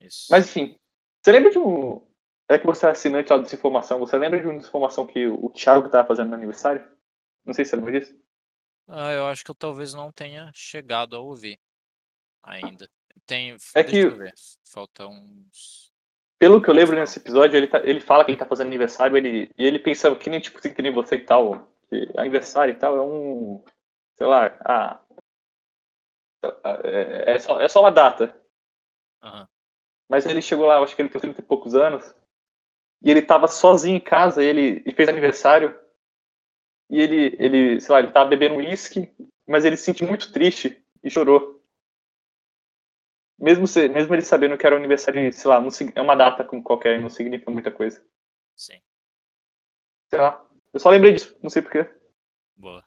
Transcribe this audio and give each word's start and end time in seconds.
Isso. 0.00 0.26
Mas 0.30 0.46
enfim, 0.48 0.78
você 1.22 1.32
lembra 1.32 1.50
de 1.50 1.58
um. 1.58 2.06
É 2.48 2.58
que 2.58 2.66
você 2.66 2.86
é 2.86 2.90
assinante 2.90 3.30
lá 3.30 3.38
de 3.38 3.44
desinformação, 3.44 3.98
você 4.00 4.18
lembra 4.18 4.40
de 4.40 4.46
uma 4.46 4.56
desinformação 4.58 5.06
que 5.06 5.26
o 5.26 5.50
Thiago 5.50 5.88
tava 5.88 6.08
fazendo 6.08 6.28
no 6.30 6.34
aniversário? 6.34 6.84
Não 7.44 7.54
sei 7.54 7.64
se 7.64 7.70
você 7.70 7.76
lembra 7.76 8.00
disso. 8.00 8.14
Ah, 8.88 9.12
eu 9.12 9.26
acho 9.26 9.44
que 9.44 9.50
eu 9.50 9.54
talvez 9.54 9.94
não 9.94 10.10
tenha 10.10 10.50
chegado 10.52 11.14
a 11.14 11.20
ouvir 11.20 11.58
ainda. 12.42 12.88
Tem, 13.26 13.56
É 13.74 13.82
deixa 13.84 13.98
eu 13.98 14.10
que- 14.12 14.18
ver. 14.18 14.34
Falta 14.64 15.06
uns. 15.06 15.92
Pelo 16.40 16.60
que 16.60 16.68
eu 16.70 16.74
lembro 16.74 16.96
nesse 16.96 17.18
episódio, 17.20 17.56
ele, 17.56 17.68
tá- 17.68 17.82
ele 17.84 18.00
fala 18.00 18.24
que 18.24 18.30
ele 18.32 18.38
tá 18.38 18.46
fazendo 18.46 18.66
aniversário 18.68 19.16
ele, 19.16 19.50
e 19.56 19.64
ele 19.64 19.78
pensa 19.78 20.14
que 20.16 20.30
nem, 20.30 20.40
tipo, 20.40 20.58
assim, 20.58 20.72
que 20.74 20.82
nem 20.82 20.92
você 20.92 21.16
e 21.16 21.24
tal. 21.24 21.70
Que 21.88 22.08
aniversário 22.16 22.72
e 22.72 22.76
tal 22.76 22.96
é 22.96 23.02
um. 23.02 23.62
Sei 24.16 24.26
lá. 24.26 24.46
Ah, 24.64 25.00
é, 26.42 27.34
é, 27.34 27.38
só, 27.38 27.60
é 27.60 27.68
só 27.68 27.80
uma 27.80 27.92
data. 27.92 28.34
Aham. 29.22 29.48
Mas 30.08 30.26
ele 30.26 30.42
chegou 30.42 30.66
lá, 30.66 30.78
acho 30.80 30.96
que 30.96 31.02
ele 31.02 31.08
tem 31.08 31.20
30 31.20 31.40
e 31.40 31.44
poucos 31.44 31.74
anos. 31.74 32.14
E 33.02 33.10
ele 33.10 33.22
tava 33.22 33.46
sozinho 33.46 33.96
em 33.96 34.00
casa, 34.00 34.42
ele, 34.42 34.82
e 34.84 34.92
fez 34.92 35.08
aniversário. 35.08 35.78
E 36.90 37.00
ele, 37.00 37.36
ele, 37.38 37.80
sei 37.80 37.92
lá, 37.92 38.00
ele 38.00 38.10
tava 38.10 38.28
bebendo 38.28 38.56
uísque, 38.56 39.14
mas 39.46 39.64
ele 39.64 39.76
se 39.76 39.84
sentiu 39.84 40.08
muito 40.08 40.32
triste 40.32 40.84
e 41.02 41.08
chorou. 41.08 41.62
Mesmo, 43.38 43.66
se, 43.66 43.88
mesmo 43.88 44.14
ele 44.14 44.22
sabendo 44.22 44.58
que 44.58 44.66
era 44.66 44.74
o 44.74 44.78
aniversário, 44.78 45.32
sei 45.32 45.48
lá, 45.48 45.60
não, 45.60 45.70
é 45.94 46.00
uma 46.02 46.16
data 46.16 46.44
como 46.44 46.62
qualquer, 46.62 47.00
não 47.00 47.08
significa 47.08 47.50
muita 47.50 47.70
coisa. 47.70 48.04
Sim, 48.56 48.82
Sei 50.10 50.18
lá. 50.18 50.44
Eu 50.72 50.80
só 50.80 50.90
lembrei 50.90 51.14
disso, 51.14 51.36
não 51.42 51.48
sei 51.48 51.62
porquê. 51.62 51.88
boa. 52.56 52.84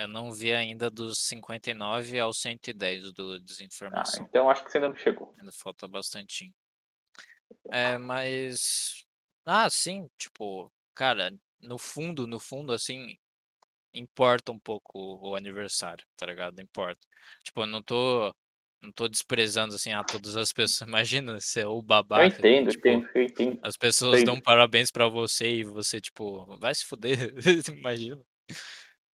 Eu 0.00 0.08
não 0.08 0.32
vi 0.32 0.50
ainda 0.50 0.88
dos 0.90 1.18
59 1.18 2.18
ao 2.18 2.32
110 2.32 3.12
do 3.12 3.34
Ah, 3.34 3.38
Desinformação. 3.38 4.24
então 4.26 4.48
acho 4.48 4.64
que 4.64 4.70
você 4.70 4.78
ainda 4.78 4.88
não 4.88 4.96
chegou. 4.96 5.34
Ainda 5.38 5.52
falta 5.52 5.86
bastante. 5.86 6.50
É, 7.70 7.98
mas. 7.98 9.04
Ah, 9.44 9.68
sim, 9.68 10.08
tipo, 10.16 10.72
cara, 10.94 11.30
no 11.60 11.76
fundo, 11.76 12.26
no 12.26 12.40
fundo, 12.40 12.72
assim, 12.72 13.14
importa 13.92 14.50
um 14.52 14.58
pouco 14.58 15.18
o 15.20 15.36
aniversário, 15.36 16.06
tá 16.16 16.24
ligado? 16.24 16.58
Importa. 16.62 17.06
Tipo, 17.44 17.60
eu 17.60 17.66
não 17.66 17.82
tô. 17.82 18.34
Não 18.82 18.90
tô 18.90 19.06
desprezando, 19.06 19.74
assim, 19.74 19.92
a 19.92 20.02
todas 20.02 20.34
as 20.34 20.50
pessoas. 20.54 20.88
Imagina 20.88 21.38
ser 21.40 21.66
o 21.66 21.76
Eu 21.76 21.82
babaca. 21.82 22.30
que, 22.30 22.38
entendo, 22.38 22.70
tipo, 22.70 22.88
entendo, 22.88 23.10
eu 23.14 23.22
entendo. 23.24 23.60
As 23.62 23.76
pessoas 23.76 24.16
Sei. 24.16 24.24
dão 24.24 24.40
parabéns 24.40 24.90
pra 24.90 25.06
você 25.08 25.56
e 25.56 25.64
você, 25.64 26.00
tipo, 26.00 26.56
vai 26.56 26.74
se 26.74 26.86
fuder. 26.86 27.34
Imagina. 27.78 28.18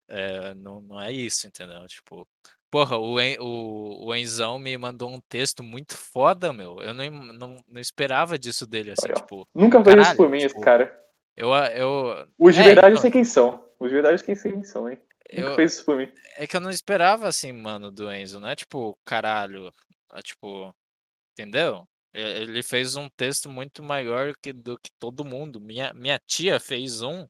É, 0.08 0.54
não, 0.56 0.82
não 0.82 1.02
é 1.02 1.12
isso, 1.12 1.48
entendeu? 1.48 1.86
Tipo, 1.88 2.28
porra, 2.70 2.98
o, 2.98 3.20
En- 3.20 3.38
o, 3.40 4.08
o 4.08 4.16
Enzão 4.16 4.60
me 4.60 4.78
mandou 4.78 5.10
um 5.10 5.20
texto 5.22 5.64
muito 5.64 5.98
foda, 5.98 6.54
meu. 6.54 6.80
Eu 6.82 6.94
não, 6.94 7.10
não, 7.10 7.64
não 7.68 7.82
esperava 7.82 8.38
disso 8.38 8.68
dele, 8.68 8.92
assim, 8.92 9.08
Olha, 9.08 9.16
tipo. 9.16 9.48
Nunca 9.54 9.84
fez 9.84 10.08
isso 10.08 10.18
por 10.18 10.30
mim, 10.30 10.38
esse 10.38 10.50
tipo, 10.50 10.62
cara. 10.62 11.04
Eu, 11.36 11.54
eu, 11.54 12.28
Os 12.38 12.56
de 12.56 12.62
é, 12.62 12.66
verdade 12.66 12.88
eu 12.88 12.92
então, 12.92 13.02
sei 13.02 13.12
quem 13.12 13.24
são. 13.24 13.66
Os 13.80 13.90
de 13.90 13.94
verdade 13.94 14.22
eu 14.22 14.36
sei 14.36 14.52
quem 14.52 14.64
são, 14.64 14.90
hein? 14.90 14.98
Nunca 15.34 15.50
eu, 15.50 15.56
fez 15.56 15.74
isso 15.74 15.86
por 15.86 15.98
mim. 15.98 16.12
é 16.38 16.46
que 16.46 16.56
eu 16.56 16.62
não 16.62 16.70
esperava, 16.70 17.28
assim, 17.28 17.52
mano, 17.52 17.92
do 17.92 18.12
Enzo. 18.12 18.40
Não 18.40 18.48
é 18.48 18.56
tipo, 18.56 18.98
caralho. 19.04 19.74
É 20.14 20.22
tipo, 20.22 20.74
entendeu? 21.34 21.88
Ele 22.14 22.64
fez 22.64 22.96
um 22.96 23.10
texto 23.10 23.50
muito 23.50 23.84
maior 23.84 24.34
que, 24.42 24.54
do 24.54 24.78
que 24.78 24.90
todo 24.98 25.26
mundo. 25.26 25.60
Minha, 25.60 25.94
minha 25.94 26.18
tia 26.26 26.60
fez 26.62 27.02
um 27.02 27.28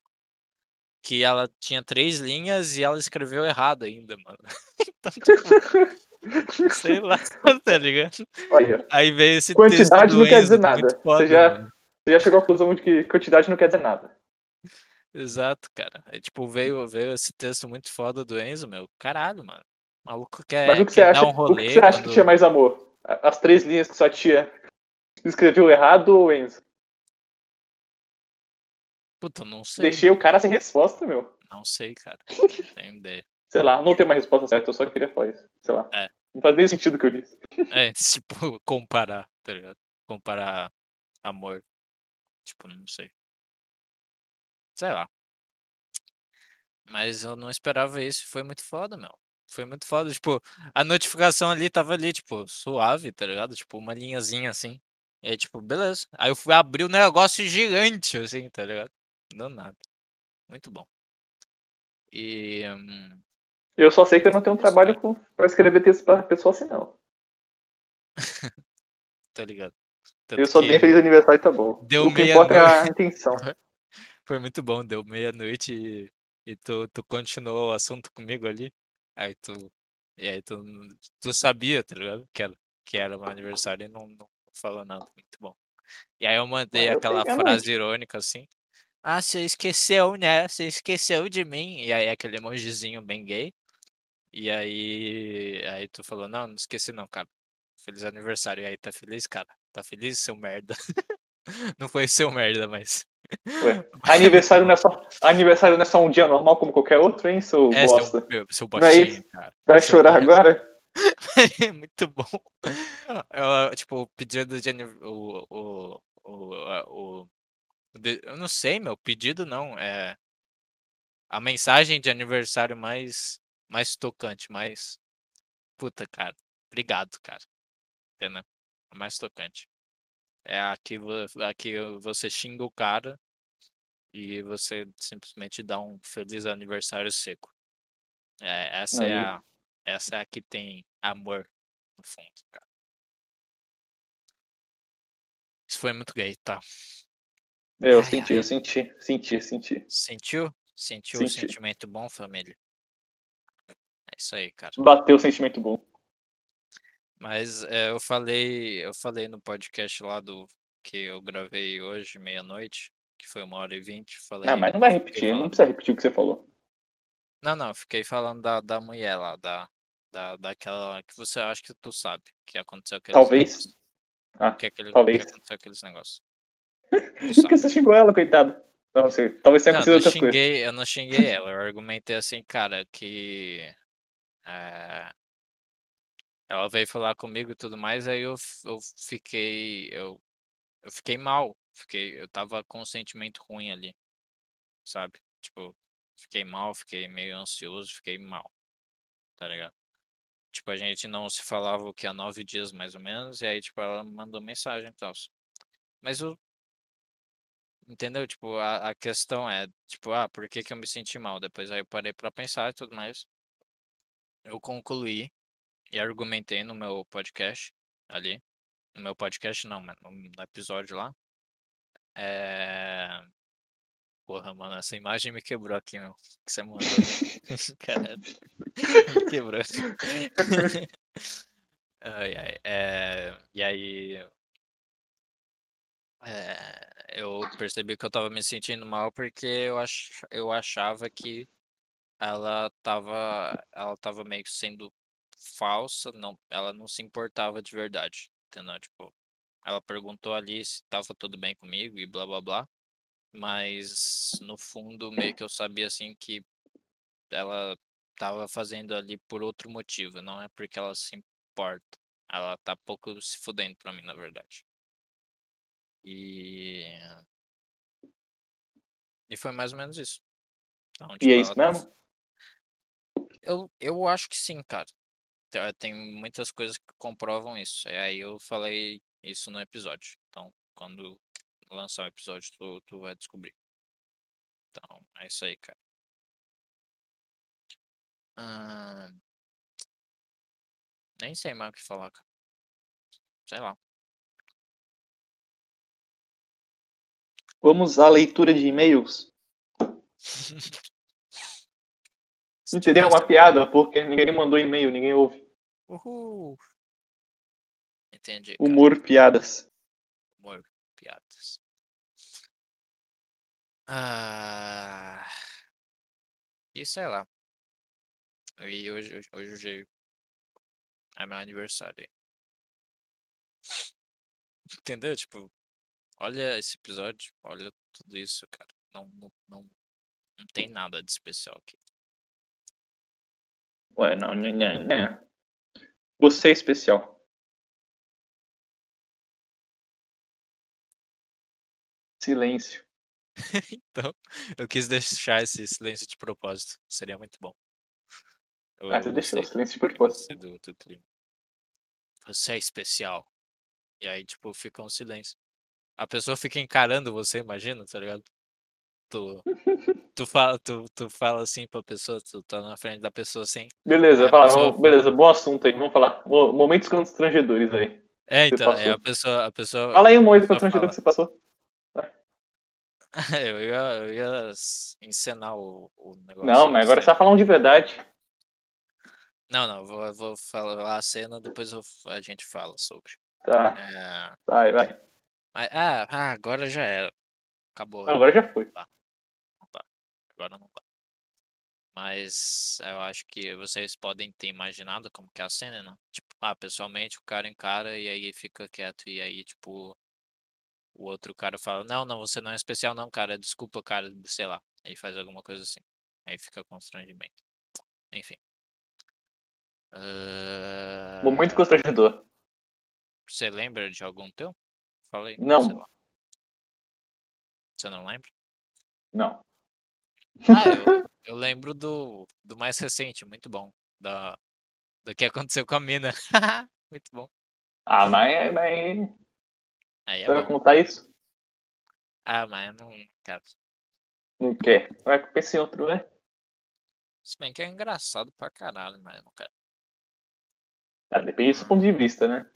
que 1.06 1.24
ela 1.24 1.48
tinha 1.60 1.84
três 1.84 2.18
linhas 2.18 2.76
e 2.78 2.84
ela 2.84 2.98
escreveu 2.98 3.46
errado 3.46 3.84
ainda, 3.84 4.18
mano. 4.26 4.40
Então, 4.88 5.12
tipo, 5.12 5.94
sei 6.74 7.00
lá, 7.00 7.18
tá 7.64 7.78
ligado? 7.78 8.28
Olha, 8.52 8.86
Aí 8.92 9.12
veio 9.12 9.38
esse 9.38 9.54
texto 9.54 9.56
quantidade 9.56 10.16
não 10.16 10.26
quer 10.26 10.42
dizer 10.42 10.60
muito 10.60 10.82
nada. 10.82 11.00
foda, 11.02 11.18
Você 11.20 11.28
já, 11.28 11.50
mano. 11.50 11.72
você 12.04 12.14
já 12.14 12.20
chegou 12.20 12.40
à 12.40 12.42
conclusão 12.42 12.76
de 12.76 12.82
que 12.82 13.04
quantidade 13.06 13.50
não 13.50 13.56
quer 13.56 13.68
dizer 13.68 13.82
nada. 13.82 14.12
Exato, 15.14 15.70
cara. 15.74 16.04
Aí, 16.08 16.20
tipo, 16.20 16.48
veio, 16.48 16.86
veio 16.88 17.14
esse 17.14 17.32
texto 17.32 17.70
muito 17.70 17.92
foda 17.94 18.26
do 18.26 18.40
Enzo, 18.40 18.68
meu. 18.68 18.90
Caralho, 19.00 19.46
mano. 19.46 19.64
O 20.06 20.10
maluco 20.10 20.40
Mas 20.40 20.46
quer, 20.48 20.82
o 20.82 20.86
que 20.86 20.92
você 20.92 21.02
acha, 21.02 21.24
um 21.24 21.30
o 21.30 21.32
que 21.32 21.38
rolê 21.38 21.70
você 21.70 21.80
acha 21.80 21.98
que 22.00 22.04
quando... 22.06 22.14
tinha 22.14 22.26
mais 22.26 22.44
amor? 22.44 22.92
As 23.04 23.40
três 23.40 23.64
linhas 23.64 23.88
que 23.88 23.96
sua 23.96 24.10
tia 24.10 24.52
escreveu 25.24 25.70
errado 25.70 26.10
ou 26.10 26.34
Enzo? 26.34 26.62
Puta, 29.20 29.46
não 29.46 29.64
sei. 29.64 29.84
Deixei 29.84 30.10
o 30.10 30.20
cara 30.20 30.40
sem 30.40 30.50
resposta, 30.50 31.06
meu. 31.06 31.36
Não 31.50 31.64
sei, 31.64 31.94
cara. 31.96 32.20
Tenho 32.76 32.96
ideia. 32.96 33.26
Sei 33.48 33.64
lá, 33.64 33.82
não 33.82 33.96
tem 33.96 34.06
uma 34.06 34.16
resposta 34.16 34.48
certa, 34.48 34.70
eu 34.70 34.74
só 34.74 34.86
queria 34.86 35.08
falar 35.08 35.30
isso. 35.30 35.48
Sei 35.62 35.74
lá. 35.74 35.90
É. 35.94 36.10
Não 36.34 36.42
faz 36.42 36.58
nem 36.58 36.68
sentido 36.68 36.96
o 36.96 37.00
que 37.00 37.06
eu 37.06 37.12
disse. 37.12 37.40
É, 37.72 37.94
tipo, 37.96 38.60
comparar, 38.66 39.30
tá 39.44 39.54
ligado? 39.54 39.78
Comparar 40.06 40.70
amor. 41.24 41.64
Tipo, 42.44 42.68
não 42.68 42.86
sei. 42.86 43.10
Sei 44.76 44.92
lá. 44.92 45.08
Mas 46.90 47.24
eu 47.24 47.36
não 47.38 47.50
esperava 47.50 48.04
isso. 48.04 48.28
Foi 48.28 48.44
muito 48.44 48.62
foda, 48.62 48.98
meu. 48.98 49.18
Foi 49.48 49.64
muito 49.64 49.86
foda. 49.86 50.12
Tipo, 50.12 50.42
a 50.74 50.84
notificação 50.84 51.50
ali 51.50 51.70
tava 51.70 51.94
ali, 51.94 52.12
tipo, 52.12 52.46
suave, 52.48 53.12
tá 53.14 53.26
ligado? 53.26 53.56
Tipo, 53.56 53.78
uma 53.78 53.94
linhazinha 53.94 54.50
assim. 54.50 54.82
E 55.24 55.30
aí, 55.30 55.38
tipo, 55.38 55.62
beleza. 55.62 56.06
Aí 56.18 56.30
eu 56.30 56.36
fui 56.36 56.54
abrir 56.54 56.84
um 56.84 56.90
negócio 56.90 57.46
gigante, 57.48 58.18
assim, 58.18 58.50
tá 58.50 58.66
ligado? 58.66 58.92
Não 59.34 59.50
nada. 59.50 59.78
Muito 60.50 60.70
bom. 60.72 60.88
E. 62.12 62.64
hum, 62.70 63.22
Eu 63.78 63.92
só 63.92 64.06
sei 64.06 64.20
que 64.20 64.28
eu 64.28 64.32
não 64.32 64.42
tenho 64.42 64.56
um 64.56 64.60
trabalho 64.60 65.00
com, 65.00 65.14
pra 65.36 65.46
escrever 65.46 65.84
texto 65.84 66.06
pra 66.06 66.24
pessoa 66.24 66.54
assim, 66.54 66.66
não. 66.66 66.98
tá 69.34 69.44
ligado? 69.44 69.74
Eu 70.32 70.38
Tanto 70.38 70.48
só 70.48 70.62
que 70.62 70.68
tenho 70.68 70.80
feliz 70.80 70.96
aniversário 70.96 71.40
e 71.40 71.42
tá 71.42 71.52
bom. 71.52 71.84
Deu 71.86 72.08
o 72.08 72.14
que 72.14 72.24
importa 72.24 72.54
é 72.54 72.58
a 72.58 72.64
meia-noite. 72.64 72.92
intenção. 72.92 73.36
Foi 74.28 74.40
muito 74.40 74.64
bom, 74.64 74.84
deu 74.84 75.04
meia-noite 75.04 75.74
e, 75.74 76.12
e 76.48 76.56
tu, 76.56 76.88
tu 76.88 77.04
continuou 77.04 77.70
o 77.70 77.74
assunto 77.74 78.12
comigo 78.12 78.48
ali. 78.48 78.74
Aí 79.16 79.36
tu. 79.36 79.72
E 80.18 80.28
aí 80.28 80.42
tu, 80.42 80.64
tu 81.20 81.34
sabia, 81.34 81.84
tá 81.84 81.96
ligado? 81.96 82.28
Que 82.34 82.44
era, 82.44 82.54
que 82.86 82.98
era 82.98 83.18
meu 83.18 83.28
aniversário 83.28 83.86
e 83.86 83.90
não, 83.90 84.08
não 84.08 84.28
falou 84.54 84.86
nada. 84.86 85.06
Muito 85.16 85.38
bom. 85.40 85.54
E 86.20 86.26
aí 86.26 86.38
eu 86.38 86.48
mandei 86.48 86.90
eu 86.90 86.98
aquela 86.98 87.24
tenho 87.24 87.38
frase 87.38 87.72
irônica 87.72 88.18
assim. 88.18 88.48
Ah, 89.08 89.22
você 89.22 89.42
esqueceu, 89.42 90.16
né? 90.16 90.48
Você 90.48 90.66
esqueceu 90.66 91.30
de 91.30 91.46
mim. 91.46 91.78
E 91.80 91.94
aí 91.94 92.10
aquele 92.10 92.38
emojizinho 92.38 93.04
bem 93.04 93.24
gay. 93.24 93.54
E 94.34 94.50
aí, 94.50 95.64
aí 95.68 95.88
tu 95.88 96.04
falou, 96.04 96.28
não, 96.28 96.48
não 96.48 96.56
esqueci 96.56 96.92
não, 96.92 97.08
cara. 97.08 97.28
Feliz 97.78 98.04
aniversário. 98.04 98.64
E 98.64 98.66
aí, 98.66 98.76
tá 98.76 98.92
feliz, 98.92 99.28
cara? 99.28 99.46
Tá 99.72 99.84
feliz, 99.84 100.18
seu 100.18 100.36
merda? 100.36 100.74
não 101.78 101.88
foi 101.88 102.08
seu 102.08 102.32
merda, 102.32 102.68
mas. 102.68 103.06
Ué, 103.48 103.88
aniversário 104.10 104.66
não, 104.66 104.74
é 104.74 104.76
só, 104.76 105.08
aniversário 105.22 105.78
não 105.78 105.84
é 105.84 105.86
só 105.86 106.04
um 106.04 106.10
dia 106.10 106.28
normal 106.28 106.58
como 106.58 106.74
qualquer 106.74 106.98
outro, 106.98 107.30
hein, 107.30 107.42
seu 107.42 107.70
É, 107.74 107.86
bosta? 107.86 108.22
seu, 108.22 108.28
meu, 108.28 108.48
seu 108.50 108.68
Não 108.74 108.88
é 108.88 108.96
isso? 108.96 109.24
cara. 109.26 109.54
Vai 109.68 109.82
Seu 109.82 109.98
chorar 109.98 110.20
bosta. 110.20 110.42
agora? 110.42 110.78
Muito 111.76 112.08
bom. 112.08 112.26
Eu, 113.32 113.76
tipo, 113.76 113.98
o 114.02 114.08
pedido 114.08 114.60
de 114.60 114.72
o, 115.04 115.46
o, 115.48 116.02
o, 116.24 117.22
o, 117.22 117.28
eu 118.24 118.38
não 118.38 118.48
sei, 118.48 118.80
meu, 118.80 118.98
pedido 118.98 119.46
não, 119.46 119.78
é 119.80 120.18
a 121.30 121.40
mensagem 121.40 122.00
de 122.00 122.10
aniversário 122.10 122.76
mais 122.78 123.40
mais 123.68 123.96
tocante, 123.96 124.52
mais 124.52 125.00
puta, 125.78 126.08
cara. 126.08 126.36
Obrigado, 126.72 127.20
cara. 127.22 127.44
Entendeu? 128.16 128.44
A 128.92 128.98
mais 128.98 129.18
tocante. 129.18 129.68
É 130.46 130.60
a 130.62 130.78
que, 130.78 131.00
vo- 131.00 131.26
a 131.44 131.54
que 131.54 131.80
você 132.00 132.30
xinga 132.30 132.64
o 132.64 132.72
cara 132.72 133.20
e 134.14 134.42
você 134.44 134.88
simplesmente 134.98 135.64
dá 135.64 135.80
um 135.82 136.00
feliz 136.04 136.46
aniversário 136.46 137.12
seco. 137.12 137.54
É, 138.42 138.82
essa 138.82 139.06
é 139.06 139.14
Aí. 139.14 139.14
a 139.18 139.44
essa 139.86 140.18
é 140.18 140.22
a 140.22 140.26
que 140.26 140.42
tem 140.42 140.86
amor 141.02 141.50
no 141.98 142.04
fundo, 142.06 142.44
cara. 142.52 142.68
Isso 145.68 145.80
foi 145.80 145.94
muito 145.94 146.14
gay, 146.14 146.36
tá? 146.38 146.60
Eu 147.82 148.00
Ai, 148.00 148.06
senti, 148.06 148.34
ai. 148.34 148.40
eu 148.40 148.44
senti, 148.44 148.96
senti, 149.00 149.42
senti. 149.42 149.86
Sentiu? 149.90 150.54
Sentiu 150.76 151.22
o 151.22 151.28
Senti. 151.28 151.42
sentimento 151.48 151.88
bom, 151.88 152.10
família? 152.10 152.56
É 153.70 154.16
isso 154.18 154.36
aí, 154.36 154.52
cara. 154.52 154.72
Bateu 154.78 155.16
o 155.16 155.20
sentimento 155.20 155.60
bom. 155.62 155.80
Mas 157.20 157.64
é, 157.64 157.90
eu 157.90 158.00
falei, 158.00 158.86
eu 158.86 158.94
falei 158.94 159.28
no 159.28 159.40
podcast 159.40 160.04
lá 160.04 160.20
do 160.20 160.48
que 160.84 160.98
eu 160.98 161.22
gravei 161.22 161.82
hoje, 161.82 162.20
meia-noite, 162.20 162.92
que 163.18 163.28
foi 163.28 163.42
uma 163.44 163.58
hora 163.58 163.76
e 163.76 163.80
vinte. 163.82 164.20
Falei, 164.28 164.50
Ah, 164.50 164.58
mas 164.58 164.74
não 164.74 164.80
vai 164.80 164.92
repetir, 164.92 165.34
não 165.34 165.48
precisa 165.48 165.66
repetir 165.66 165.94
o 165.94 165.96
que 165.96 166.02
você 166.02 166.12
falou. 166.12 166.48
Não, 167.42 167.56
não, 167.56 167.74
fiquei 167.74 168.04
falando 168.04 168.42
da, 168.42 168.60
da 168.60 168.82
mulher 168.82 169.16
lá, 169.16 169.36
da, 169.38 169.70
da, 170.12 170.36
daquela 170.36 171.02
que 171.04 171.16
você 171.16 171.40
acha 171.40 171.62
que 171.64 171.74
tu 171.76 171.92
sabe 171.92 172.24
que 172.46 172.58
aconteceu 172.58 172.98
aqueles 172.98 173.14
Talvez. 173.20 173.50
negócios. 173.52 173.76
Ah, 174.34 174.52
Que, 174.52 174.66
aquele, 174.66 174.92
talvez. 174.92 175.24
que 175.24 175.30
aconteceu 175.32 175.56
aqueles 175.56 175.82
negócios. 175.82 176.22
Porque 176.90 177.58
você 177.58 177.70
xingou 177.70 177.94
ela, 177.94 178.14
coitado. 178.14 178.56
Não 178.94 179.12
sei, 179.12 179.30
talvez 179.30 179.64
tenha 179.64 179.78
acontecido 179.78 180.16
eu 180.16 180.20
coisas. 180.20 180.42
eu 180.62 180.72
não 180.72 180.86
xinguei 180.86 181.28
ela, 181.28 181.52
eu 181.52 181.60
argumentei 181.60 182.16
assim, 182.16 182.42
cara, 182.44 182.86
que 182.94 183.60
eh, 184.46 185.12
ela 186.48 186.70
veio 186.70 186.88
falar 186.88 187.14
comigo 187.16 187.52
e 187.52 187.56
tudo 187.56 187.76
mais, 187.76 188.08
aí 188.08 188.22
eu, 188.22 188.36
eu 188.64 188.78
fiquei, 188.98 189.90
eu, 189.92 190.22
eu 190.82 190.92
fiquei 190.92 191.18
mal, 191.18 191.58
fiquei, 191.74 192.22
eu 192.22 192.28
tava 192.30 192.64
com 192.64 192.80
um 192.80 192.86
sentimento 192.86 193.44
ruim 193.50 193.70
ali, 193.70 193.94
sabe? 194.86 195.20
Tipo, 195.42 195.76
fiquei 196.16 196.46
mal, 196.46 196.74
fiquei 196.74 197.06
meio 197.10 197.38
ansioso, 197.38 197.96
fiquei 197.96 198.18
mal, 198.18 198.50
tá 199.36 199.46
ligado? 199.48 199.74
Tipo, 200.56 200.72
a 200.72 200.78
gente 200.78 201.06
não 201.06 201.30
se 201.30 201.44
falava 201.44 201.84
o 201.84 201.94
que 201.94 202.08
há 202.08 202.14
nove 202.14 202.42
dias 202.46 202.72
mais 202.72 202.96
ou 202.96 203.02
menos, 203.02 203.42
e 203.42 203.46
aí, 203.46 203.60
tipo, 203.60 203.82
ela 203.82 204.06
mandou 204.06 204.40
mensagem 204.40 204.88
e 204.90 204.94
tal. 204.94 205.12
Mas 206.02 206.22
o. 206.22 206.40
Entendeu? 207.88 208.28
Tipo, 208.28 208.58
a, 208.58 208.90
a 208.90 208.96
questão 208.96 209.50
é, 209.50 209.68
tipo, 209.88 210.12
ah, 210.12 210.28
por 210.28 210.50
que 210.50 210.64
que 210.64 210.74
eu 210.74 210.78
me 210.78 210.88
senti 210.88 211.20
mal? 211.20 211.40
Depois 211.40 211.70
aí 211.72 211.80
eu 211.80 211.86
parei 211.86 212.14
pra 212.14 212.32
pensar 212.32 212.70
e 212.70 212.74
tudo 212.74 212.96
mais. 212.96 213.26
Eu 214.44 214.60
concluí 214.60 215.32
e 215.92 216.00
argumentei 216.00 216.64
no 216.64 216.76
meu 216.76 217.06
podcast 217.06 217.74
ali. 218.10 218.42
No 218.96 219.04
meu 219.04 219.16
podcast 219.16 219.68
não, 219.68 219.82
mas 219.82 219.96
no, 220.02 220.44
episódio 220.44 220.98
lá. 220.98 221.16
É... 222.16 223.22
Porra, 224.26 224.54
mano, 224.54 224.76
essa 224.76 224.96
imagem 224.96 225.32
me 225.32 225.42
quebrou 225.42 225.78
aqui, 225.78 226.00
meu. 226.00 226.14
Que 226.46 226.52
você 226.52 226.64
mandou. 226.64 226.80
Caralho. 227.80 228.22
me 229.16 229.26
quebrou. 229.30 229.62
ai, 232.02 232.36
ai. 232.36 232.58
É... 232.64 233.38
E 233.54 233.64
aí. 233.64 234.16
É... 236.26 237.05
Eu 237.18 237.40
percebi 237.58 237.96
que 237.96 238.06
eu 238.06 238.12
tava 238.12 238.30
me 238.30 238.44
sentindo 238.44 238.86
mal 238.86 239.10
porque 239.12 239.46
eu, 239.48 239.80
ach... 239.80 240.10
eu 240.30 240.52
achava 240.52 241.10
que 241.10 241.48
ela 242.20 242.70
tava. 242.84 243.64
Ela 243.74 243.96
tava 243.98 244.24
meio 244.26 244.44
que 244.44 244.52
sendo 244.52 244.94
falsa, 245.58 246.12
não, 246.14 246.38
ela 246.50 246.74
não 246.74 246.88
se 246.88 247.02
importava 247.04 247.62
de 247.62 247.72
verdade, 247.72 248.30
entendeu? 248.48 248.80
Tipo, 248.80 249.14
ela 249.66 249.82
perguntou 249.82 250.34
ali 250.34 250.66
se 250.66 250.84
tava 250.90 251.16
tudo 251.18 251.38
bem 251.38 251.56
comigo 251.56 251.98
e 252.00 252.06
blá 252.06 252.26
blá 252.26 252.42
blá, 252.42 252.70
mas 253.34 254.32
no 254.42 254.58
fundo 254.58 255.12
meio 255.12 255.36
que 255.36 255.44
eu 255.44 255.50
sabia 255.50 255.88
assim 255.88 256.16
que 256.20 256.44
ela 257.32 257.78
tava 258.18 258.48
fazendo 258.48 258.96
ali 258.96 259.18
por 259.28 259.44
outro 259.44 259.70
motivo, 259.70 260.22
não 260.22 260.42
é 260.42 260.50
porque 260.50 260.80
ela 260.80 260.96
se 260.96 261.16
importa. 261.16 261.98
Ela 262.32 262.58
tá 262.60 262.76
pouco 262.76 263.22
se 263.22 263.38
fudendo 263.40 263.76
pra 263.78 263.94
mim, 263.94 264.02
na 264.04 264.14
verdade. 264.14 264.66
E. 266.06 266.84
E 269.28 269.36
foi 269.36 269.52
mais 269.52 269.74
ou 269.74 269.80
menos 269.80 269.98
isso. 269.98 270.22
Então, 270.92 271.10
tipo, 271.18 271.26
e 271.26 271.34
é 271.34 271.38
tipo, 271.38 271.42
isso 271.42 271.58
mesmo? 271.58 271.96
Eu, 273.42 273.72
eu 273.80 274.08
acho 274.08 274.30
que 274.30 274.38
sim, 274.38 274.62
cara. 274.64 274.86
Tem 275.80 275.94
muitas 275.94 276.52
coisas 276.52 276.78
que 276.78 276.94
comprovam 276.98 277.58
isso. 277.58 277.88
E 277.90 277.98
aí 277.98 278.20
eu 278.20 278.40
falei 278.40 279.02
isso 279.24 279.50
no 279.50 279.60
episódio. 279.60 280.16
Então, 280.30 280.54
quando 280.76 281.20
lançar 281.72 282.04
o 282.04 282.08
episódio, 282.08 282.52
tu, 282.58 282.82
tu 282.82 283.00
vai 283.00 283.16
descobrir. 283.16 283.56
Então, 284.70 285.04
é 285.18 285.28
isso 285.28 285.44
aí, 285.46 285.58
cara. 285.58 285.78
Nem 291.22 291.34
sei 291.34 291.54
mais 291.54 291.70
o 291.72 291.74
que 291.74 291.82
falar, 291.82 292.12
cara. 292.12 292.26
Sei 293.48 293.60
lá. 293.60 293.78
Vamos 297.66 297.98
à 297.98 298.08
leitura 298.08 298.54
de 298.54 298.68
e-mails. 298.68 299.34
Entendeu? 302.72 303.08
Uma 303.08 303.26
piada, 303.26 303.66
porque 303.66 304.04
ninguém 304.04 304.32
mandou 304.32 304.60
e-mail, 304.60 304.92
ninguém 304.92 305.16
ouve. 305.16 305.44
Uhul. 305.88 306.60
Entendi. 308.14 308.56
Cara. 308.56 308.70
Humor, 308.70 309.02
piadas. 309.02 309.68
Humor, 310.38 310.64
piadas. 310.96 311.60
Ah. 313.88 315.28
E 316.76 316.86
sei 316.86 317.08
lá. 317.08 317.28
E 318.60 318.92
hoje, 318.92 319.18
hoje, 319.18 319.30
hoje 319.34 319.88
é 321.18 321.26
meu 321.26 321.38
aniversário. 321.40 322.08
Entendeu? 324.80 325.16
Tipo, 325.16 325.52
olha 326.20 326.58
esse 326.58 326.78
episódio, 326.78 327.34
olha 327.44 327.72
tudo 327.94 328.18
isso, 328.18 328.48
cara. 328.50 328.70
Não, 328.94 329.08
não, 329.16 329.32
não, 329.48 329.70
não 330.38 330.46
tem 330.54 330.70
nada 330.70 331.02
de 331.02 331.12
especial 331.12 331.58
aqui. 331.58 331.78
Ué, 333.98 334.16
não, 334.16 334.36
não, 334.36 334.52
não, 334.52 334.84
não. 334.84 335.28
Você 336.20 336.50
é 336.50 336.52
especial. 336.52 337.16
Silêncio. 342.22 342.86
então, 343.72 344.14
eu 344.58 344.68
quis 344.68 344.88
deixar 344.88 345.44
esse 345.44 345.68
silêncio 345.68 346.08
de 346.08 346.18
propósito. 346.18 346.80
Seria 346.90 347.18
muito 347.18 347.38
bom. 347.40 347.54
Eu, 348.80 348.92
ah, 348.92 349.02
você 349.02 349.12
deixou 349.12 349.40
o 349.40 349.44
silêncio 349.44 349.74
de 349.74 349.80
propósito. 349.80 350.36
Do, 350.36 350.58
do 350.58 350.76
você 352.26 352.54
é 352.54 352.58
especial. 352.58 353.26
E 354.02 354.08
aí, 354.08 354.26
tipo, 354.26 354.54
fica 354.54 354.82
um 354.82 354.90
silêncio. 354.90 355.38
A 355.98 356.06
pessoa 356.06 356.36
fica 356.36 356.60
encarando 356.60 357.14
você, 357.14 357.40
imagina, 357.40 357.86
tá 357.86 358.00
ligado? 358.00 358.24
Tu, 359.10 359.42
tu, 360.16 360.26
fala, 360.26 360.60
tu, 360.60 360.86
tu 360.94 361.10
fala 361.10 361.42
assim 361.42 361.68
pra 361.68 361.84
pessoa, 361.84 362.20
tu 362.20 362.42
tá 362.44 362.62
na 362.62 362.76
frente 362.76 363.02
da 363.02 363.12
pessoa 363.12 363.44
assim. 363.44 363.68
Beleza, 363.86 364.28
fala, 364.30 364.46
pessoa... 364.46 364.72
beleza, 364.78 365.12
bom 365.12 365.30
assunto 365.30 365.68
aí, 365.68 365.74
vamos 365.74 365.94
falar. 365.94 366.22
Momentos 366.28 366.90
constrangedores 366.90 367.74
aí. 367.74 368.04
É, 368.28 368.48
então, 368.48 368.74
é 368.74 368.90
a 368.90 369.00
pessoa, 369.00 369.46
a 369.46 369.52
pessoa. 369.52 369.94
Fala 369.94 370.10
aí 370.10 370.18
um 370.18 370.24
momento 370.24 370.48
constrangedor 370.48 370.90
que 370.90 370.96
você 370.96 371.02
passou. 371.02 371.40
eu, 373.48 373.62
ia, 373.62 373.76
eu 374.04 374.14
ia 374.14 374.52
encenar 375.02 375.56
o, 375.56 375.90
o 375.96 376.16
negócio. 376.28 376.44
Não, 376.44 376.70
mas 376.70 376.84
agora 376.84 377.02
você 377.02 377.06
tá 377.06 377.16
falando 377.16 377.38
de 377.38 377.46
verdade. 377.46 377.96
Não, 379.50 379.68
não, 379.68 379.86
vou, 379.86 380.14
vou 380.14 380.34
falar 380.52 380.98
a 380.98 381.02
cena, 381.02 381.40
depois 381.40 381.72
eu, 381.72 381.82
a 382.08 382.20
gente 382.20 382.46
fala 382.46 382.74
sobre. 382.78 383.12
Tá. 383.46 383.76
É... 383.78 384.34
Vai, 384.46 384.72
vai. 384.72 385.05
Mas, 385.56 385.70
ah, 385.72 386.06
ah, 386.10 386.32
agora 386.34 386.70
já 386.70 386.84
era. 386.84 387.14
Acabou. 387.74 388.10
Agora 388.10 388.34
já 388.34 388.54
foi. 388.54 388.66
Tá 388.66 388.86
agora 390.32 390.58
não 390.58 390.70
dá. 390.76 390.82
Mas 391.96 392.78
eu 392.82 393.00
acho 393.00 393.26
que 393.28 393.56
vocês 393.56 393.96
podem 393.96 394.34
ter 394.34 394.48
imaginado 394.48 395.10
como 395.10 395.30
que 395.34 395.42
é 395.42 395.46
a 395.46 395.50
cena, 395.50 395.82
né? 395.82 395.96
Tipo, 396.12 396.28
ah, 396.42 396.54
pessoalmente 396.54 397.18
o 397.18 397.24
cara 397.26 397.48
encara 397.48 397.98
e 397.98 398.10
aí 398.10 398.34
fica 398.34 398.68
quieto. 398.68 399.08
E 399.08 399.22
aí, 399.22 399.46
tipo, 399.46 399.98
o 400.94 401.06
outro 401.06 401.34
cara 401.34 401.58
fala, 401.58 401.86
não, 401.86 402.04
não, 402.04 402.20
você 402.20 402.42
não 402.42 402.52
é 402.52 402.56
especial 402.56 402.94
não, 402.94 403.10
cara. 403.10 403.40
Desculpa, 403.40 403.82
cara, 403.82 404.12
sei 404.26 404.46
lá. 404.46 404.62
Aí 404.84 404.96
faz 404.98 405.18
alguma 405.18 405.42
coisa 405.42 405.64
assim. 405.64 405.80
Aí 406.26 406.38
fica 406.38 406.66
constrangimento. 406.66 407.42
Enfim. 408.12 408.36
Uh... 409.94 411.32
Muito 411.32 411.56
constrangedor. 411.56 412.26
Você 413.26 413.50
lembra 413.50 413.90
de 413.90 414.04
algum 414.04 414.30
teu? 414.32 414.54
Falei. 415.16 415.38
Não. 415.40 415.88
Você 417.78 417.90
não 417.90 418.06
lembra? 418.06 418.30
Não. 419.14 419.42
Ah, 420.50 420.68
eu, 420.68 421.10
eu 421.24 421.36
lembro 421.36 421.74
do, 421.74 422.28
do 422.44 422.58
mais 422.58 422.78
recente, 422.78 423.26
muito 423.26 423.50
bom. 423.50 423.72
Da, 423.98 424.38
do 425.06 425.16
que 425.16 425.24
aconteceu 425.24 425.66
com 425.66 425.76
a 425.76 425.80
mina. 425.80 426.10
muito 426.92 427.10
bom. 427.14 427.30
Ah, 427.86 428.10
mas. 428.10 428.54
mas... 428.54 429.10
Aí 430.06 430.24
é 430.24 430.26
Você 430.26 430.34
vai 430.34 430.46
contar 430.46 430.76
isso? 430.76 431.10
Ah, 432.26 432.46
mas 432.46 432.76
não 432.76 432.92
quero. 433.24 433.44
Não 434.38 434.54
quer? 434.54 434.94
Vai 435.06 435.32
pensar 435.32 435.58
em 435.58 435.62
outro, 435.62 435.88
né? 435.88 436.06
Se 437.24 437.38
bem 437.40 437.54
que 437.54 437.64
é 437.64 437.68
engraçado 437.68 438.34
pra 438.34 438.52
caralho, 438.52 439.02
mas 439.02 439.24
não 439.24 439.32
quero. 439.32 439.52
Ah, 441.10 441.22
depende 441.22 441.58
do 441.58 441.68
ponto 441.70 441.82
de 441.82 441.94
vista, 441.94 442.28
né? 442.28 442.52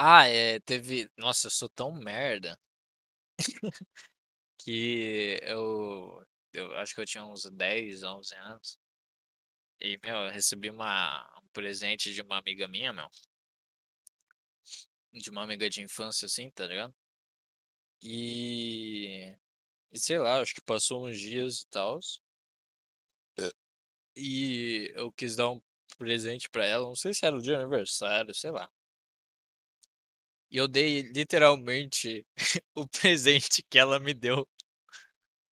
Ah, 0.00 0.26
é, 0.28 0.60
teve. 0.60 1.10
Nossa, 1.16 1.48
eu 1.48 1.50
sou 1.50 1.68
tão 1.68 1.92
merda 1.92 2.56
que 4.58 5.38
eu 5.42 6.24
eu 6.52 6.74
acho 6.78 6.94
que 6.94 7.00
eu 7.00 7.06
tinha 7.06 7.24
uns 7.24 7.44
10, 7.50 8.02
11 8.02 8.34
anos. 8.36 8.78
E, 9.80 9.98
meu, 10.04 10.16
eu 10.26 10.30
recebi 10.32 10.70
uma, 10.70 11.22
um 11.42 11.46
presente 11.52 12.12
de 12.12 12.22
uma 12.22 12.38
amiga 12.38 12.66
minha, 12.68 12.92
meu. 12.92 13.08
De 15.12 15.28
uma 15.28 15.42
amiga 15.42 15.68
de 15.68 15.82
infância, 15.82 16.24
assim, 16.24 16.50
tá 16.50 16.66
ligado? 16.66 16.94
E. 18.02 19.36
E 19.92 19.98
sei 20.00 20.18
lá, 20.18 20.40
acho 20.40 20.54
que 20.54 20.62
passou 20.62 21.08
uns 21.08 21.18
dias 21.20 21.62
e 21.62 21.68
tal. 21.70 22.00
E 24.16 24.92
eu 24.94 25.10
quis 25.12 25.36
dar 25.36 25.50
um 25.50 25.60
presente 25.96 26.48
pra 26.50 26.64
ela. 26.66 26.84
Não 26.86 26.94
sei 26.96 27.14
se 27.14 27.24
era 27.26 27.36
o 27.36 27.40
dia 27.40 27.56
de 27.56 27.62
aniversário, 27.62 28.34
sei 28.34 28.50
lá. 28.50 28.68
E 30.50 30.56
eu 30.56 30.66
dei 30.66 31.02
literalmente 31.02 32.24
o 32.74 32.86
presente 32.88 33.62
que 33.68 33.78
ela 33.78 33.98
me 33.98 34.14
deu 34.14 34.46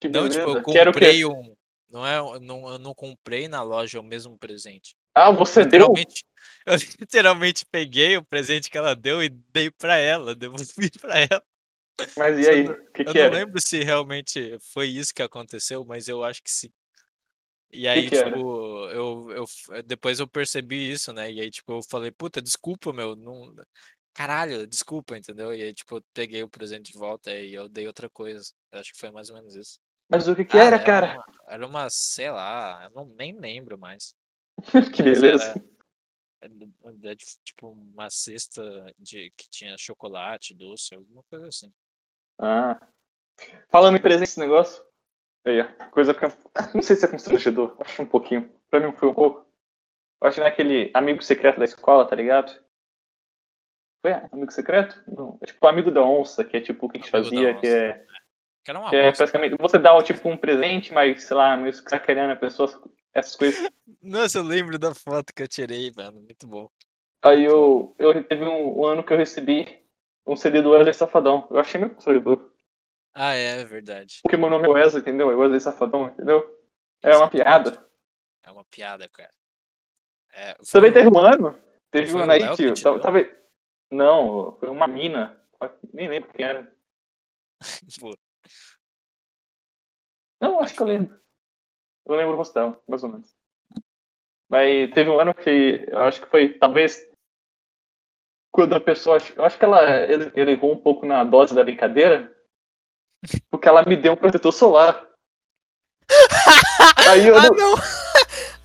que 0.00 0.08
não, 0.08 0.28
tipo, 0.28 0.50
eu 0.50 0.62
comprei 0.62 1.24
um. 1.24 1.56
Não 1.88 2.06
é, 2.06 2.40
não, 2.40 2.68
eu 2.68 2.78
não 2.78 2.94
comprei 2.94 3.48
na 3.48 3.62
loja 3.62 4.00
o 4.00 4.04
mesmo 4.04 4.38
presente. 4.38 4.96
Ah, 5.14 5.30
você 5.30 5.62
literalmente, 5.62 6.22
deu? 6.22 6.36
Eu 6.66 6.74
literalmente 7.00 7.64
peguei 7.70 8.16
o 8.16 8.24
presente 8.24 8.68
que 8.70 8.76
ela 8.76 8.94
deu 8.94 9.22
e 9.22 9.28
dei 9.28 9.70
para 9.70 9.96
ela, 9.96 10.34
devolvi 10.36 10.90
para 11.00 11.20
ela. 11.20 11.42
Mas 12.16 12.44
e 12.44 12.48
aí? 12.48 12.68
O 12.68 12.92
que, 12.92 13.02
eu 13.02 13.12
que 13.12 13.18
não 13.18 13.24
era? 13.24 13.34
lembro 13.36 13.60
se 13.60 13.82
realmente 13.82 14.58
foi 14.72 14.88
isso 14.88 15.14
que 15.14 15.22
aconteceu, 15.22 15.84
mas 15.84 16.08
eu 16.08 16.22
acho 16.24 16.42
que 16.42 16.50
sim. 16.50 16.70
E 17.72 17.86
aí, 17.88 18.08
que 18.08 18.16
tipo, 18.16 18.88
eu, 18.90 19.30
eu 19.30 19.82
depois 19.84 20.18
eu 20.18 20.26
percebi 20.26 20.90
isso, 20.90 21.12
né? 21.12 21.30
E 21.32 21.40
aí, 21.40 21.50
tipo, 21.50 21.72
eu 21.72 21.82
falei, 21.82 22.10
puta, 22.10 22.40
desculpa, 22.42 22.92
meu, 22.92 23.14
não. 23.16 23.54
Caralho, 24.16 24.66
desculpa, 24.66 25.14
entendeu? 25.14 25.54
E 25.54 25.62
aí, 25.62 25.74
tipo, 25.74 25.98
eu 25.98 26.04
peguei 26.14 26.42
o 26.42 26.48
presente 26.48 26.90
de 26.90 26.98
volta 26.98 27.30
e 27.30 27.52
eu 27.52 27.68
dei 27.68 27.86
outra 27.86 28.08
coisa. 28.08 28.50
Eu 28.72 28.80
acho 28.80 28.94
que 28.94 28.98
foi 28.98 29.10
mais 29.10 29.28
ou 29.28 29.36
menos 29.36 29.54
isso. 29.54 29.78
Mas 30.08 30.26
o 30.26 30.34
que 30.34 30.46
que 30.46 30.56
Ah, 30.56 30.64
era, 30.64 30.82
cara? 30.82 31.12
Uma, 31.12 31.24
era 31.48 31.66
uma, 31.66 31.90
sei 31.90 32.30
lá, 32.30 32.84
eu 32.84 32.90
não, 32.94 33.04
nem 33.14 33.38
lembro 33.38 33.76
mais. 33.76 34.14
que 34.96 35.02
Mas 35.02 35.20
beleza. 35.20 35.44
era, 35.44 35.64
era 36.40 37.14
de- 37.14 37.36
tipo 37.44 37.68
uma 37.68 38.08
cesta 38.08 38.62
de 38.98 39.30
que 39.36 39.50
tinha 39.50 39.76
chocolate, 39.76 40.54
doce, 40.54 40.94
alguma 40.94 41.22
coisa 41.24 41.48
assim. 41.48 41.70
Ah. 42.40 42.80
Falando 43.68 43.98
em 43.98 44.02
presente 44.02 44.28
esse 44.28 44.40
negócio. 44.40 44.82
Aí, 45.44 45.60
ó, 45.60 45.90
coisa 45.90 46.14
que. 46.14 46.20
Não 46.74 46.80
sei 46.82 46.96
se 46.96 47.04
é 47.04 47.08
constrangedor. 47.08 47.76
Acho 47.80 48.00
um 48.00 48.06
pouquinho. 48.06 48.50
Pra 48.70 48.80
mim 48.80 48.96
foi 48.96 49.08
um 49.10 49.14
pouco. 49.14 49.46
Eu 50.22 50.28
acho 50.28 50.36
que 50.36 50.40
naquele 50.42 50.90
amigo 50.94 51.22
secreto 51.22 51.58
da 51.58 51.66
escola, 51.66 52.08
tá 52.08 52.16
ligado? 52.16 52.64
Foi 54.02 54.12
amigo 54.32 54.50
secreto? 54.52 55.02
Não. 55.06 55.38
É 55.40 55.46
tipo 55.46 55.66
amigo 55.66 55.90
da 55.90 56.02
onça, 56.02 56.44
que 56.44 56.56
é 56.56 56.60
tipo 56.60 56.86
o 56.86 56.88
que 56.88 56.98
a 56.98 57.00
gente 57.00 57.14
Amigo 57.14 57.30
fazia, 57.30 57.54
que 57.54 57.66
é. 57.66 58.04
Que 58.64 58.70
era 58.70 58.80
uma 58.80 58.90
Que 58.90 58.96
é 58.96 59.12
basicamente. 59.12 59.56
Você 59.58 59.78
dá 59.78 60.02
tipo 60.02 60.28
um 60.28 60.36
presente, 60.36 60.92
mas, 60.92 61.24
sei 61.24 61.36
lá, 61.36 61.56
meio 61.56 61.72
sacaneando 61.72 62.32
a 62.32 62.36
pessoa, 62.36 62.68
essas 63.14 63.36
coisas. 63.36 63.68
Nossa, 64.02 64.38
eu 64.38 64.42
lembro 64.42 64.78
da 64.78 64.94
foto 64.94 65.32
que 65.34 65.42
eu 65.42 65.48
tirei, 65.48 65.92
mano. 65.96 66.20
Muito 66.20 66.46
bom. 66.46 66.68
Aí 67.22 67.44
eu, 67.44 67.94
eu 67.98 68.22
teve 68.24 68.44
um, 68.44 68.80
um 68.80 68.84
ano 68.84 69.02
que 69.02 69.12
eu 69.12 69.16
recebi 69.16 69.84
um 70.26 70.36
CD 70.36 70.62
do 70.62 70.70
Wesley 70.70 70.94
Safadão. 70.94 71.46
Eu 71.50 71.58
achei 71.58 71.80
meio 71.80 71.94
constrangedor. 71.94 72.50
Ah, 73.14 73.34
é, 73.34 73.60
é 73.60 73.64
verdade. 73.64 74.20
Porque 74.22 74.36
meu 74.36 74.50
nome 74.50 74.66
é 74.66 74.70
Wesley, 74.70 75.00
entendeu? 75.00 75.30
É 75.30 75.34
Wesley 75.34 75.60
Safadão, 75.60 76.08
entendeu? 76.08 76.44
É 77.02 77.16
uma 77.16 77.30
piada. 77.30 77.84
É 78.44 78.50
uma 78.50 78.64
piada, 78.64 79.08
cara. 79.08 79.32
É, 80.32 80.54
Também 80.70 80.92
foi 80.92 81.02
teve 81.02 81.08
um 81.08 81.18
ano. 81.18 81.58
Teve 81.90 82.14
um 82.14 82.18
ano 82.18 82.32
aí 82.32 82.48
que. 82.50 82.66
que 82.66 82.72
te 82.72 82.82
tava, 82.82 83.00
tava- 83.00 83.26
Não, 83.90 84.56
foi 84.58 84.68
uma 84.68 84.86
mina. 84.86 85.40
Nem 85.92 86.08
lembro 86.08 86.32
quem 86.32 86.44
era. 86.44 86.72
Não, 90.40 90.60
acho 90.60 90.74
que 90.74 90.82
eu 90.82 90.86
lembro. 90.86 91.18
Eu 92.06 92.16
lembro 92.16 92.34
o 92.34 92.36
rosto 92.36 92.54
dela, 92.54 92.80
mais 92.86 93.02
ou 93.02 93.10
menos. 93.10 93.34
Mas 94.48 94.92
teve 94.92 95.10
um 95.10 95.18
ano 95.18 95.34
que 95.34 95.84
eu 95.88 95.98
acho 95.98 96.20
que 96.20 96.28
foi, 96.28 96.56
talvez, 96.58 97.04
quando 98.52 98.74
a 98.74 98.80
pessoa. 98.80 99.18
Eu 99.34 99.44
acho 99.44 99.58
que 99.58 99.64
ela 99.64 100.02
ele, 100.02 100.30
ele 100.34 100.52
errou 100.52 100.72
um 100.72 100.80
pouco 100.80 101.04
na 101.04 101.24
dose 101.24 101.54
da 101.54 101.64
brincadeira, 101.64 102.32
porque 103.50 103.68
ela 103.68 103.84
me 103.84 103.96
deu 103.96 104.12
um 104.12 104.16
protetor 104.16 104.52
solar. 104.52 105.06
Aí 107.10 107.26
eu 107.26 107.36
Ah, 107.36 107.42
não, 107.42 107.56
não! 107.56 107.74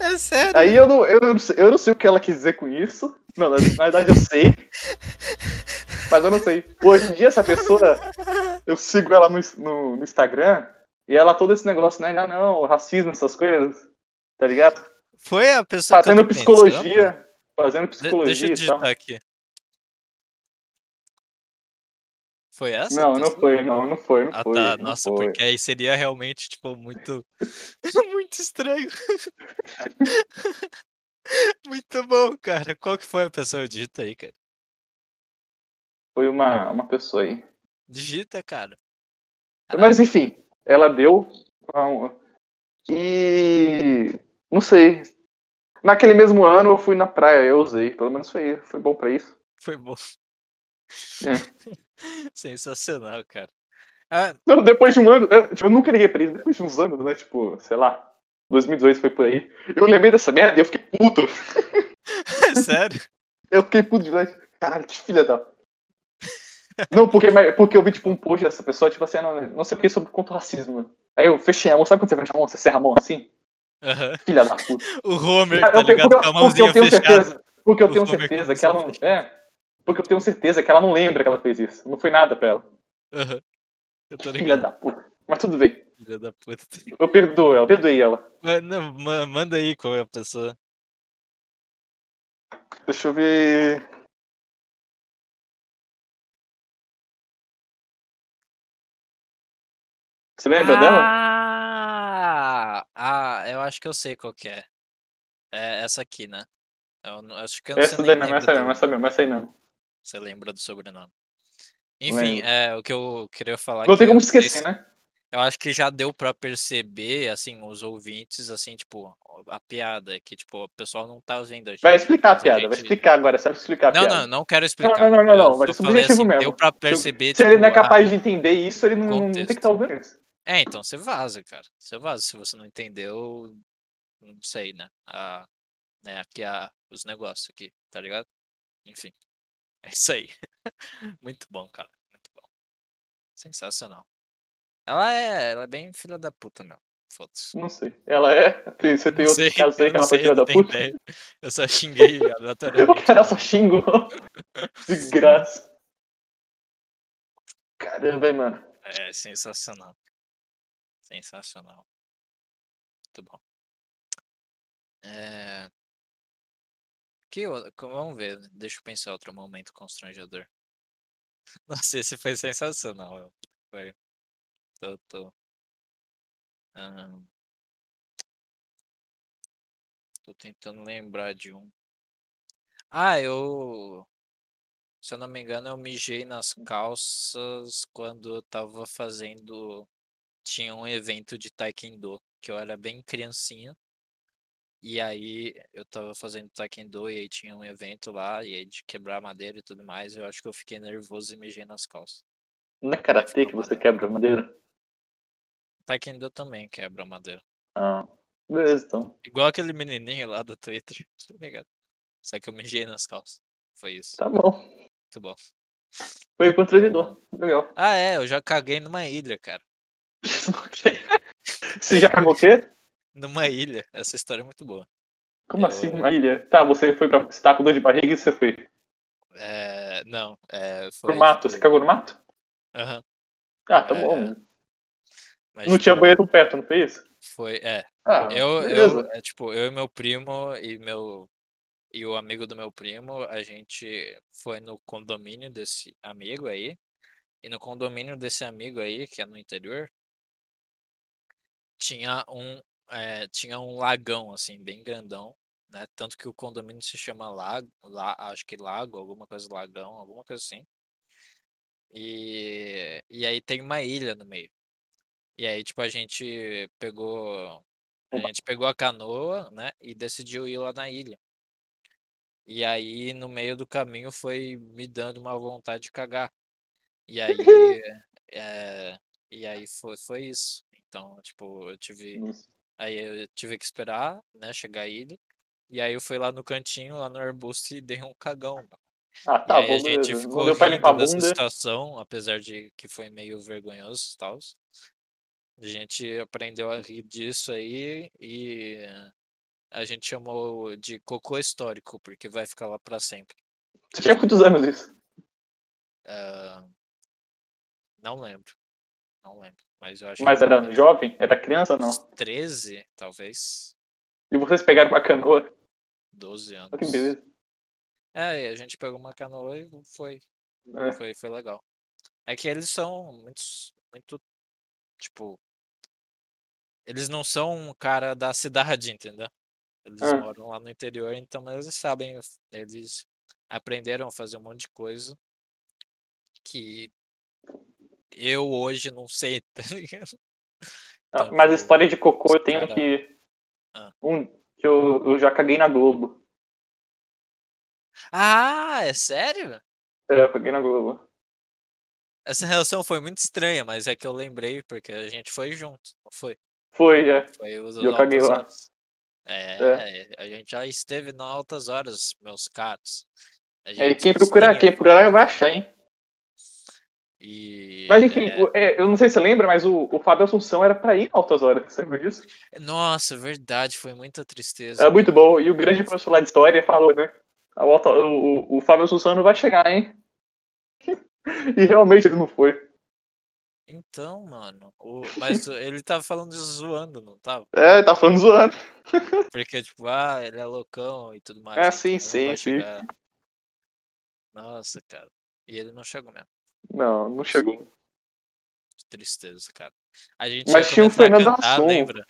É 0.02 0.18
sério? 0.18 0.58
aí 0.58 0.76
eu 0.76 0.88
não, 0.88 1.06
eu, 1.06 1.20
não 1.22 1.36
eu 1.56 1.70
não 1.70 1.78
sei 1.78 1.94
o 1.94 1.96
que 1.96 2.08
ela 2.08 2.20
quis 2.20 2.34
dizer 2.34 2.54
com 2.54 2.68
isso. 2.68 3.16
Não, 3.38 3.50
na, 3.50 3.58
verdade 3.58 4.10
eu 4.10 4.16
sei. 4.16 4.54
Mas 6.10 6.24
eu 6.26 6.32
não 6.32 6.40
sei. 6.40 6.66
Hoje 6.84 7.12
em 7.12 7.16
dia, 7.16 7.28
essa 7.28 7.44
pessoa, 7.44 8.00
eu 8.66 8.76
sigo 8.76 9.14
ela 9.14 9.30
no, 9.30 9.40
no, 9.58 9.96
no 9.98 10.04
Instagram 10.04 10.68
e 11.08 11.16
ela 11.16 11.34
todo 11.34 11.54
esse 11.54 11.66
negócio, 11.66 12.02
né? 12.02 12.18
Ah, 12.18 12.28
não, 12.28 12.66
racismo, 12.66 13.12
essas 13.12 13.36
coisas, 13.36 13.76
tá 14.38 14.48
ligado? 14.48 14.84
Foi 15.18 15.54
a 15.54 15.64
pessoa 15.64 16.04
Fazendo 16.04 16.28
psicologia. 16.28 17.26
Fazendo 17.56 17.88
pensando? 17.88 18.20
De- 18.20 18.26
deixa 18.26 18.48
psicologia 18.48 18.48
eu 18.48 18.50
tal. 18.50 18.56
digitar 18.56 18.86
aqui. 18.90 19.20
Foi 22.54 22.74
essa? 22.74 23.00
Não, 23.00 23.18
não 23.18 23.32
foi, 23.32 23.64
não, 23.64 23.88
não 23.88 23.98
foi, 23.98 24.26
não 24.26 24.32
Ah, 24.34 24.44
foi. 24.44 24.54
tá. 24.54 24.78
não 24.78 24.86
Nossa, 24.86 25.10
foi. 25.10 25.26
porque 25.28 25.42
aí 25.42 25.58
seria 25.58 25.96
realmente, 25.96 26.50
tipo, 26.50 26.76
muito. 26.76 27.26
muito 28.12 28.40
estranho. 28.40 28.90
muito 31.68 32.06
bom, 32.08 32.38
cara. 32.38 32.76
Qual 32.76 32.98
que 32.98 33.06
foi 33.06 33.24
a 33.26 33.30
pessoa? 33.30 33.68
Digita 33.68 34.04
aí, 34.04 34.16
cara. 34.16 34.34
Foi 36.14 36.28
uma, 36.28 36.72
uma 36.72 36.88
pessoa 36.88 37.24
aí. 37.24 37.44
Digita, 37.88 38.42
cara. 38.44 38.78
Mas 39.78 40.00
enfim, 40.00 40.36
ela 40.66 40.90
deu. 40.90 41.28
E. 42.90 44.20
Não 44.52 44.62
sei. 44.62 45.04
Naquele 45.84 46.14
mesmo 46.14 46.46
ano 46.46 46.72
eu 46.72 46.78
fui 46.78 46.96
na 46.96 47.08
praia, 47.08 47.46
eu 47.46 47.60
usei. 47.60 47.92
Pelo 47.92 48.12
menos 48.12 48.30
foi, 48.30 48.58
foi 48.58 48.80
bom 48.80 48.94
pra 48.94 49.10
isso. 49.10 49.36
Foi 49.58 49.78
bom. 49.78 49.96
É. 51.26 51.32
Sensacional, 52.34 53.24
cara. 53.26 53.50
Ah, 54.10 54.36
Não, 54.46 54.62
depois 54.62 54.94
de 54.94 55.00
um 55.00 55.10
ano, 55.10 55.28
eu, 55.32 55.56
tipo, 55.56 55.66
eu 55.66 55.70
nunca 55.70 55.92
liguei 55.92 56.10
pra 56.10 56.24
isso. 56.24 56.34
Depois 56.34 56.56
de 56.56 56.64
uns 56.64 56.78
anos, 56.80 57.00
né? 57.00 57.16
Tipo, 57.16 57.58
sei 57.62 57.78
lá. 57.78 58.11
2018 58.52 59.00
foi 59.02 59.10
por 59.10 59.26
aí. 59.26 59.50
Eu 59.76 59.86
lembrei 59.86 60.12
dessa 60.12 60.32
merda 60.32 60.58
e 60.58 60.62
eu 60.62 60.66
fiquei 60.66 60.82
puto. 60.98 61.22
sério? 62.64 63.02
Eu 63.50 63.64
fiquei 63.64 63.84
puto 63.84 64.04
de 64.04 64.12
verdade. 64.12 64.38
Caralho, 64.60 64.86
que 64.86 64.96
filha 64.98 65.24
da. 65.24 65.42
Não, 66.92 67.08
porque, 67.08 67.28
porque 67.58 67.76
eu 67.78 67.84
vi, 67.84 67.92
tipo, 67.92 68.10
um 68.10 68.16
post 68.16 68.44
dessa 68.44 68.64
pessoa, 68.64 68.90
tipo 68.90 69.04
assim, 69.04 69.18
não, 69.22 69.42
não 69.50 69.64
sei 69.64 69.78
o 69.78 69.82
que 69.82 69.90
sobre 69.90 70.10
contra 70.12 70.34
o 70.34 70.38
racismo. 70.38 70.90
Aí 71.16 71.26
eu 71.28 71.38
fechei 71.38 71.72
a 71.72 71.76
mão, 71.76 71.86
sabe 71.86 72.00
quando 72.00 72.10
você 72.10 72.16
fecha 72.16 72.32
a 72.34 72.38
mão? 72.38 72.48
Você 72.48 72.58
serra 72.58 72.78
a 72.78 72.80
mão 72.80 72.96
assim? 72.98 73.30
Aham. 73.84 74.18
Filha 74.26 74.46
da 74.46 74.56
puta. 74.56 74.86
O 75.04 75.16
Homer, 75.16 75.60
Eu 75.60 75.62
tá 75.62 75.72
tenho- 75.72 75.88
ligado? 75.88 76.10
porque, 76.10 76.32
Com 76.32 76.38
a 76.38 76.42
porque 76.42 76.62
eu 76.62 76.74
tenho 76.74 76.86
fechada. 76.86 77.06
certeza. 77.08 77.44
Porque 77.64 77.84
eu 77.84 77.88
O 77.88 77.92
tenho 77.92 78.04
Homer 78.06 78.20
certeza 78.20 78.56
que 78.56 78.66
ela 78.66 78.74
não. 78.76 78.92
É. 79.02 79.32
Porque 79.84 80.02
eu 80.02 80.06
tenho 80.06 80.22
certeza 80.22 80.64
que 80.64 80.72
ela 80.72 80.82
não 80.82 80.92
lembra 80.94 81.24
que 81.24 81.28
ela 81.28 81.40
fez 81.40 81.60
isso. 81.60 81.88
Não 81.90 81.98
foi 82.00 82.10
nada 82.10 82.36
pra 82.36 82.48
ela. 82.50 82.66
Eu 84.10 84.18
tô 84.18 84.32
Filha 84.32 84.56
da 84.58 84.72
puta. 84.72 85.04
Mas 85.32 85.40
tudo 85.40 85.58
bem. 85.58 85.82
Filha 85.96 86.20
da 86.20 86.34
puta. 86.34 86.66
Eu 87.00 87.08
perdoo 87.08 87.56
ela, 87.56 87.66
perdoei 87.66 88.02
ela. 88.02 88.22
Manda, 88.44 88.82
ma- 88.82 89.26
manda 89.26 89.56
aí 89.56 89.78
qual 89.78 89.96
é 89.96 90.02
a 90.02 90.06
pessoa. 90.06 90.58
Deixa 92.86 93.08
eu 93.08 93.14
ver. 93.14 93.90
Você 100.38 100.50
lembra 100.50 100.76
dela? 100.78 101.00
Ah! 101.02 102.86
Ah, 102.94 103.44
eu 103.50 103.62
acho 103.62 103.80
que 103.80 103.88
eu 103.88 103.94
sei 103.94 104.18
qual 104.18 104.34
que 104.34 104.50
é. 104.50 104.66
É 105.54 105.84
essa 105.86 106.02
aqui, 106.02 106.28
né? 106.28 106.44
Eu 107.06 107.22
não- 107.22 107.38
acho 107.38 107.64
que 107.64 107.72
eu 107.72 107.78
não 107.78 107.84
Essa 107.84 107.96
sei 107.96 108.06
daí 108.06 108.16
lembra 108.20 108.38
essa 108.38 108.54
do- 108.54 108.70
essa 108.70 108.88
mesmo, 108.88 109.08
essa 109.08 109.22
aí 109.22 109.28
não. 109.30 109.56
Você 110.04 110.20
lembra 110.20 110.52
do 110.52 110.60
sobrenome. 110.60 111.10
Enfim, 112.02 112.16
Lembro. 112.16 112.48
é, 112.48 112.76
o 112.76 112.84
que 112.84 112.92
eu 112.92 113.30
queria 113.32 113.58
falar 113.58 113.88
Não 113.88 113.96
tem 113.96 114.08
como 114.08 114.20
eu 114.20 114.24
sei 114.26 114.42
esquecer, 114.42 114.64
né? 114.68 114.86
Eu 115.32 115.40
acho 115.40 115.58
que 115.58 115.72
já 115.72 115.90
deu 115.90 116.14
pra 116.14 116.34
perceber, 116.34 117.30
assim, 117.30 117.62
os 117.64 117.84
ouvintes, 117.84 118.50
assim, 118.50 118.76
tipo, 118.76 119.18
a 119.48 119.60
piada, 119.62 120.20
que, 120.20 120.36
tipo, 120.36 120.66
o 120.66 120.70
pessoal 120.70 121.08
não 121.08 121.22
tá 121.22 121.42
vendo 121.42 121.70
a 121.70 121.72
gente. 121.72 121.82
Vai 121.82 121.96
explicar 121.96 122.32
a 122.34 122.36
piada, 122.36 122.62
vai 122.68 122.72
gente- 122.72 122.82
explicar 122.84 123.14
agora, 123.14 123.38
sabe 123.38 123.56
explicar 123.58 123.90
a 123.90 123.92
Não, 123.94 124.02
piada. 124.08 124.22
não, 124.22 124.28
não 124.40 124.46
quero 124.46 124.66
explicar. 124.66 125.00
não, 125.00 125.10
não, 125.10 125.24
não, 125.24 125.38
não, 125.38 125.58
vai 125.58 125.70
objetivo 125.70 125.90
assim, 126.00 126.26
mesmo. 126.26 126.40
deu 126.42 126.54
pra 126.54 126.68
Se- 126.68 126.80
perceber, 126.80 127.36
Se 127.36 127.44
ele 127.44 127.58
não 127.58 127.68
é 127.68 127.72
tipo, 127.72 127.80
a- 127.80 127.84
capaz 127.84 128.10
de 128.10 128.16
entender 128.16 128.52
isso, 128.52 128.86
ele 128.86 128.96
não, 128.96 129.06
não 129.08 129.20
tem 129.32 129.32
que 129.32 129.40
contexto. 129.40 129.58
estar 129.58 129.70
ouvindo 129.70 129.94
isso. 129.94 130.20
É, 130.46 130.60
então 130.62 130.84
você 130.84 130.98
vaza, 130.98 131.42
cara. 131.44 131.66
Você 131.78 131.98
vaza. 131.98 132.24
Se 132.24 132.36
você 132.36 132.58
não 132.58 132.66
entendeu, 132.66 133.56
não 134.22 134.42
sei, 134.42 134.74
né? 134.74 134.90
A, 135.08 135.48
né 136.04 136.20
aqui 136.20 136.44
a, 136.44 136.70
os 136.90 137.06
negócios 137.06 137.48
aqui, 137.50 137.72
tá 137.90 138.02
ligado? 138.02 138.28
Enfim. 138.86 139.14
É 139.84 139.90
isso 139.90 140.12
aí. 140.12 140.30
Muito 141.24 141.48
bom, 141.50 141.68
cara. 141.70 141.90
Muito 142.14 142.30
bom. 142.36 142.48
Sensacional. 143.34 144.06
Ela 144.86 145.14
é, 145.14 145.52
ela 145.52 145.64
é 145.64 145.68
bem 145.68 145.94
filha 145.94 146.18
da 146.18 146.32
puta, 146.32 146.64
meu. 146.64 146.78
Foda-se. 147.14 147.58
Não 147.58 147.70
sei. 147.70 147.94
Ela 148.08 148.34
é. 148.34 148.52
Tem- 148.72 148.98
Você 148.98 149.12
tem 149.12 149.26
Não 149.26 149.32
outros 149.32 149.36
sei, 149.36 149.52
casos 149.52 149.80
aí 149.80 149.88
que 149.88 149.94
não 149.94 150.00
ela 150.00 150.08
foi 150.08 150.18
filha 150.20 150.36
da 150.36 150.42
não 150.46 150.54
puta? 150.54 150.70
ideia. 150.78 150.96
Eu 151.42 151.52
só 151.52 151.68
xinguei 151.68 152.20
O 152.20 152.36
aleatoriamente. 152.38 153.06
cara 153.06 153.24
só 153.24 153.38
xingou. 153.38 153.84
Desgraça. 154.88 155.70
Caramba, 157.78 158.28
hein, 158.28 158.34
mano. 158.34 158.64
É 158.84 159.12
sensacional. 159.14 159.96
Sensacional. 161.04 161.86
Muito 163.08 163.24
bom. 163.30 163.40
É... 165.04 165.70
Que, 167.30 167.48
o- 167.48 167.72
vamos 167.80 168.16
ver, 168.18 168.38
deixa 168.52 168.80
eu 168.80 168.84
pensar 168.84 169.12
outro 169.12 169.34
momento 169.34 169.74
constrangedor. 169.74 170.46
Nossa, 171.68 171.98
esse 172.00 172.18
foi 172.18 172.36
sensacional. 172.36 173.32
Foi. 173.70 173.94
Tô, 174.82 174.98
tô. 175.08 175.34
ahn, 176.74 177.24
tô 180.24 180.34
tentando 180.34 180.82
lembrar 180.84 181.36
de 181.36 181.54
um. 181.54 181.70
Ah, 182.90 183.20
eu. 183.22 184.08
Se 185.02 185.14
eu 185.14 185.20
não 185.20 185.28
me 185.28 185.40
engano, 185.42 185.68
eu 185.70 185.78
mijei 185.78 186.26
nas 186.26 186.54
calças 186.66 187.86
quando 187.94 188.38
eu 188.38 188.42
tava 188.42 188.88
fazendo. 188.88 189.88
Tinha 190.44 190.76
um 190.76 190.88
evento 190.88 191.38
de 191.38 191.52
Taekwondo, 191.52 192.20
que 192.42 192.52
eu 192.52 192.58
era 192.58 192.76
bem 192.76 193.04
criancinha. 193.04 193.78
E 194.82 195.00
aí 195.00 195.54
eu 195.74 195.86
tava 195.86 196.16
fazendo 196.16 196.50
Taekwondo 196.50 197.08
e 197.08 197.20
aí 197.20 197.30
tinha 197.30 197.56
um 197.56 197.64
evento 197.64 198.12
lá, 198.12 198.44
e 198.44 198.56
aí 198.56 198.66
de 198.66 198.84
quebrar 198.86 199.22
madeira 199.22 199.60
e 199.60 199.64
tudo 199.64 199.84
mais. 199.86 200.16
Eu 200.16 200.26
acho 200.26 200.42
que 200.42 200.48
eu 200.48 200.54
fiquei 200.54 200.80
nervoso 200.80 201.36
e 201.36 201.38
mijei 201.38 201.66
nas 201.66 201.86
calças. 201.86 202.24
Não 202.82 202.94
é 202.94 202.98
karatê 202.98 203.46
que 203.46 203.56
você 203.56 203.78
quebra 203.78 204.10
madeira? 204.10 204.61
Taekwondo 206.00 206.30
também 206.30 206.70
quebra 206.70 207.06
madeira. 207.06 207.42
Ah. 207.76 208.08
Beleza, 208.50 208.86
então. 208.86 209.18
Igual 209.26 209.48
aquele 209.48 209.74
menininho 209.74 210.28
lá 210.30 210.44
do 210.44 210.56
Twitter, 210.58 211.06
tá 211.28 211.34
ligado? 211.40 211.68
Só 212.22 212.40
que 212.40 212.50
eu 212.50 212.54
mijei 212.54 212.86
nas 212.86 213.06
calças. 213.08 213.42
Foi 213.76 213.94
isso. 213.94 214.16
Tá 214.18 214.30
bom. 214.30 214.52
Muito 214.52 215.20
bom. 215.20 215.36
Foi 216.38 216.54
constrangedor. 216.54 217.18
Legal. 217.34 217.72
Ah, 217.76 217.96
é, 217.96 218.18
eu 218.18 218.28
já 218.28 218.42
caguei 218.42 218.80
numa 218.80 219.06
ilha, 219.08 219.38
cara. 219.40 219.62
Você 221.82 222.00
já 222.00 222.10
cagou 222.10 222.34
o 222.34 222.36
quê? 222.36 222.70
Numa 223.14 223.48
ilha. 223.48 223.86
Essa 223.94 224.16
história 224.16 224.42
é 224.42 224.46
muito 224.46 224.66
boa. 224.66 224.88
Como 225.50 225.64
Eu- 225.66 225.70
assim, 225.70 225.90
uma 225.90 226.12
ilha? 226.12 226.46
Tá, 226.48 226.64
você 226.64 226.96
foi 226.96 227.10
pra. 227.10 227.20
Você 227.20 227.42
tá 227.42 227.54
com 227.56 227.64
dor 227.64 227.74
de 227.74 227.80
barriga 227.80 228.14
e 228.14 228.18
você 228.18 228.32
foi. 228.32 228.56
É, 229.36 230.04
não, 230.06 230.38
é, 230.50 230.90
foi. 230.94 231.12
Pro 231.12 231.20
mato. 231.20 231.50
Você 231.50 231.60
cagou 231.60 231.80
no 231.80 231.86
mato? 231.86 232.18
aham, 232.76 233.04
Ah, 233.70 233.84
tá 233.84 233.96
É, 233.98 234.02
bom. 234.02 234.36
Mas, 235.54 235.68
Não 235.68 235.78
tinha 235.78 235.94
tipo, 235.94 236.02
banheiro 236.02 236.28
perto, 236.28 236.58
não 236.58 236.64
foi 236.64 236.84
isso? 236.84 237.04
Foi, 237.36 237.58
é. 237.58 237.84
Ah, 238.06 238.30
Eu, 238.32 238.62
beleza. 238.62 239.00
eu, 239.00 239.12
é, 239.12 239.22
tipo, 239.22 239.54
eu 239.54 239.68
e 239.68 239.72
meu 239.72 239.88
primo 239.88 240.56
e 240.56 240.78
meu 240.80 241.30
e 241.94 242.06
o 242.06 242.16
amigo 242.16 242.48
do 242.48 242.56
meu 242.56 242.72
primo, 242.72 243.24
a 243.24 243.44
gente 243.44 244.18
foi 244.42 244.62
no 244.62 244.80
condomínio 244.86 245.52
desse 245.52 245.96
amigo 246.02 246.48
aí. 246.48 246.78
E 247.44 247.50
no 247.50 247.60
condomínio 247.60 248.16
desse 248.16 248.46
amigo 248.46 248.80
aí, 248.80 249.08
que 249.08 249.22
é 249.22 249.26
no 249.26 249.38
interior, 249.38 249.90
tinha 251.78 252.24
um 252.30 252.62
é, 252.92 253.28
tinha 253.28 253.60
um 253.60 253.78
lagão 253.78 254.32
assim, 254.34 254.62
bem 254.64 254.84
grandão, 254.84 255.36
né? 255.70 255.86
Tanto 255.96 256.18
que 256.18 256.28
o 256.28 256.34
condomínio 256.34 256.82
se 256.82 256.98
chama 256.98 257.30
Lago, 257.30 257.70
lá, 257.84 258.16
acho 258.20 258.46
que 258.46 258.58
Lago, 258.58 258.98
alguma 258.98 259.26
coisa 259.28 259.48
Lagão, 259.52 259.94
alguma 259.98 260.24
coisa 260.24 260.42
assim. 260.44 260.66
E 261.94 263.04
e 263.10 263.26
aí 263.26 263.42
tem 263.42 263.62
uma 263.62 263.82
ilha 263.82 264.16
no 264.16 264.26
meio. 264.26 264.50
E 265.38 265.48
aí, 265.48 265.64
tipo, 265.64 265.82
a 265.82 265.90
gente 265.90 266.70
pegou 266.80 267.64
a 268.24 268.28
gente 268.30 268.42
pegou 268.44 268.68
a 268.68 268.76
canoa, 268.76 269.50
né, 269.52 269.72
e 269.82 269.96
decidiu 269.96 270.48
ir 270.48 270.58
lá 270.60 270.74
na 270.74 270.90
ilha. 270.90 271.20
E 272.46 272.66
aí, 272.66 273.14
no 273.14 273.30
meio 273.30 273.56
do 273.56 273.68
caminho, 273.68 274.12
foi 274.12 274.58
me 274.58 274.88
dando 274.88 275.20
uma 275.20 275.38
vontade 275.38 275.84
de 275.84 275.92
cagar. 275.92 276.32
E 277.08 277.22
aí, 277.22 277.36
eh, 278.34 279.00
e 279.32 279.46
aí 279.48 279.68
foi, 279.68 279.98
foi 279.98 280.26
isso. 280.28 280.64
Então, 280.88 281.22
tipo, 281.24 281.70
eu 281.72 281.78
tive, 281.78 282.24
aí 282.78 282.96
eu 283.24 283.28
tive 283.36 283.58
que 283.60 283.66
esperar, 283.66 284.22
né, 284.36 284.54
chegar 284.54 284.84
a 284.84 284.90
ilha. 284.90 285.20
E 285.70 285.82
aí 285.82 285.94
eu 285.96 286.02
fui 286.02 286.18
lá 286.20 286.32
no 286.32 286.44
cantinho, 286.44 286.98
lá 286.98 287.10
no 287.10 287.20
arbusto 287.20 287.76
e 287.76 287.82
dei 287.82 288.04
um 288.04 288.14
cagão. 288.20 288.68
Ah, 289.26 289.40
E 289.46 289.54
tá 289.54 289.60
aí 289.60 289.68
bom, 289.68 289.76
a 289.76 289.80
gente 289.80 290.16
beleza. 290.16 290.16
Ficou 290.16 290.52
rindo 290.52 290.94
dessa 290.94 291.22
situação, 291.22 292.00
apesar 292.00 292.40
de 292.40 292.72
que 292.78 292.88
foi 292.88 293.10
meio 293.10 293.42
vergonhoso 293.42 294.14
e 294.16 294.18
tal. 294.18 294.40
A 295.62 295.66
gente 295.68 296.20
aprendeu 296.20 296.72
a 296.72 296.82
rir 296.82 297.04
disso 297.04 297.52
aí 297.52 298.12
e 298.20 298.80
a 299.70 299.86
gente 299.86 300.08
chamou 300.08 300.76
de 300.76 301.00
cocô 301.02 301.38
histórico, 301.38 302.00
porque 302.00 302.28
vai 302.28 302.48
ficar 302.48 302.66
lá 302.66 302.80
pra 302.80 303.00
sempre. 303.00 303.38
Você 303.94 304.02
tinha 304.02 304.18
quantos 304.18 304.42
anos 304.42 304.68
isso? 304.68 304.96
Ah, 306.08 306.68
não 308.02 308.20
lembro. 308.20 308.56
Não 309.24 309.40
lembro. 309.40 309.64
Mas 309.80 310.02
eu 310.02 310.10
acho 310.10 310.24
Mas 310.24 310.40
que 310.40 310.46
era 310.46 310.72
jovem? 310.74 311.16
Era 311.20 311.40
criança 311.40 311.74
ou 311.74 311.80
não? 311.80 311.90
uns 311.90 312.00
13, 312.16 312.84
talvez. 312.96 313.76
E 314.32 314.38
vocês 314.40 314.64
pegaram 314.64 314.90
uma 314.90 315.02
canoa? 315.02 315.48
12 316.12 316.56
anos. 316.56 316.74
Olha 316.74 316.80
que 316.80 316.92
beleza. 316.92 317.24
É, 318.16 318.50
a 318.50 318.56
gente 318.56 318.78
pegou 318.78 318.98
uma 318.98 319.14
canoa 319.14 319.60
e 319.60 319.70
foi. 319.86 320.20
É. 320.76 320.92
Foi, 320.94 321.14
foi 321.14 321.30
legal. 321.30 321.64
É 322.26 322.36
que 322.36 322.48
eles 322.48 322.70
são 322.70 323.12
muito, 323.14 323.42
muito, 323.94 324.22
tipo, 325.00 325.40
eles 326.92 327.08
não 327.10 327.24
são 327.24 327.70
um 327.70 327.74
cara 327.74 328.14
da 328.14 328.34
cidade, 328.34 328.92
entendeu? 328.92 329.28
Eles 329.86 330.02
Ah. 330.02 330.18
moram 330.18 330.50
lá 330.50 330.60
no 330.60 330.70
interior, 330.70 331.14
então 331.14 331.50
eles 331.52 331.74
sabem, 331.74 332.20
eles 332.52 333.06
aprenderam 333.50 334.08
a 334.08 334.12
fazer 334.12 334.38
um 334.38 334.42
monte 334.42 334.62
de 334.62 334.70
coisa 334.70 335.18
que 336.44 336.92
eu 338.12 338.50
hoje 338.52 338.92
não 338.92 339.08
sei, 339.08 339.42
tá 339.56 339.64
ligado? 339.74 340.20
Ah, 341.14 341.24
Então, 341.24 341.32
Mas 341.34 341.52
a 341.52 341.56
tipo, 341.56 341.62
história 341.64 341.88
de 341.88 341.98
cocô 341.98 342.34
eu 342.36 342.44
tenho 342.44 342.60
cara- 342.62 342.76
que. 342.76 343.18
Ah. 343.74 343.94
Um, 344.02 344.26
que 344.58 344.68
eu, 344.68 345.04
eu 345.06 345.20
já 345.20 345.32
caguei 345.32 345.58
na 345.58 345.68
Globo. 345.68 346.22
Ah, 348.12 348.82
é 348.84 348.94
sério? 348.94 349.56
É, 350.10 350.22
eu 350.22 350.32
caguei 350.32 350.52
na 350.52 350.60
Globo. 350.62 351.08
Essa 352.26 352.46
relação 352.46 352.84
foi 352.84 353.00
muito 353.00 353.18
estranha, 353.18 353.66
mas 353.66 353.88
é 353.88 353.96
que 353.96 354.06
eu 354.06 354.12
lembrei 354.12 354.62
porque 354.64 354.92
a 354.92 355.08
gente 355.10 355.32
foi 355.32 355.54
junto, 355.54 355.92
foi? 356.14 356.38
Foi, 356.72 357.10
é. 357.10 357.28
Foi 357.38 357.60
os 357.60 357.78
E 357.78 357.86
eu 357.86 357.96
caguei 357.96 358.22
lá. 358.22 358.40
horas. 358.40 358.72
É, 359.26 360.14
a 360.18 360.26
gente 360.28 360.52
já 360.52 360.66
esteve 360.66 361.12
nas 361.12 361.28
altas 361.28 361.68
horas, 361.70 362.16
meus 362.22 362.48
caros. 362.48 363.06
É, 363.66 363.94
quem 363.94 364.14
procurar, 364.14 364.56
quem 364.58 364.72
procurar 364.72 365.10
vai 365.12 365.24
achar, 365.24 365.50
hein? 365.50 365.68
E, 367.24 367.86
Mas 367.88 368.04
enfim, 368.04 368.26
é, 368.28 368.50
é, 368.56 368.82
eu 368.82 368.88
não 368.88 368.98
sei 368.98 369.08
se 369.08 369.14
você 369.14 369.20
lembra, 369.20 369.46
mas 369.46 369.64
o, 369.64 369.88
o 369.92 370.00
Fábio 370.00 370.26
Assunção 370.26 370.64
era 370.66 370.74
pra 370.74 370.98
ir 370.98 371.04
em 371.06 371.10
altas 371.14 371.44
horas. 371.44 371.72
Você 371.72 371.84
lembra 371.84 372.00
disso? 372.00 372.24
nossa, 372.60 373.16
verdade, 373.16 373.78
foi 373.78 373.94
muita 373.94 374.26
tristeza. 374.26 374.84
É 374.84 374.90
muito 374.90 375.12
bom. 375.12 375.40
E 375.40 375.52
o 375.52 375.56
grande 375.56 375.84
professor 375.84 376.10
lá 376.10 376.20
de 376.20 376.26
história 376.26 376.64
falou, 376.64 376.96
né? 376.96 377.14
O, 377.58 377.76
o- 377.76 378.58
o 378.58 378.62
Fábio 378.62 378.86
Assunção 378.86 379.14
não 379.14 379.22
vai 379.24 379.36
chegar, 379.36 379.68
hein? 379.68 379.94
E 381.56 381.66
realmente 381.66 382.08
ele 382.08 382.16
não 382.16 382.28
foi. 382.28 382.60
Então, 383.74 384.26
mano, 384.26 384.74
o- 384.80 385.02
mas 385.18 385.48
ele 385.48 385.82
tava 385.82 386.04
falando 386.04 386.34
isso 386.34 386.44
zoando, 386.44 387.02
não 387.02 387.18
tava? 387.20 387.46
É, 387.54 387.82
tá 387.82 387.96
falando 387.96 388.18
zoando. 388.20 388.54
Porque, 389.32 389.64
tipo, 389.64 389.88
ah, 389.88 390.22
ele 390.26 390.38
é 390.40 390.46
loucão 390.46 391.14
e 391.16 391.22
tudo 391.22 391.42
mais. 391.42 391.58
É, 391.58 391.72
sim, 391.72 391.92
ele 391.92 392.00
sim, 392.00 392.28
sim. 392.36 392.36
chegar. 392.36 392.86
Nossa, 394.34 394.82
cara. 394.88 395.10
E 395.48 395.58
ele 395.58 395.72
não 395.72 395.84
chegou 395.84 396.12
mesmo. 396.12 396.28
Não, 396.70 397.10
não 397.10 397.24
chegou. 397.24 397.66
Que 398.78 398.86
tristeza, 398.90 399.50
cara. 399.54 399.74
A 400.18 400.30
gente 400.30 400.52
Mas 400.52 400.70
tinha 400.70 400.86
o 400.86 400.90
começar 400.90 401.04
a 401.04 401.08
Fernando 401.08 401.36
cantar, 401.36 401.62
lembra? 401.66 402.06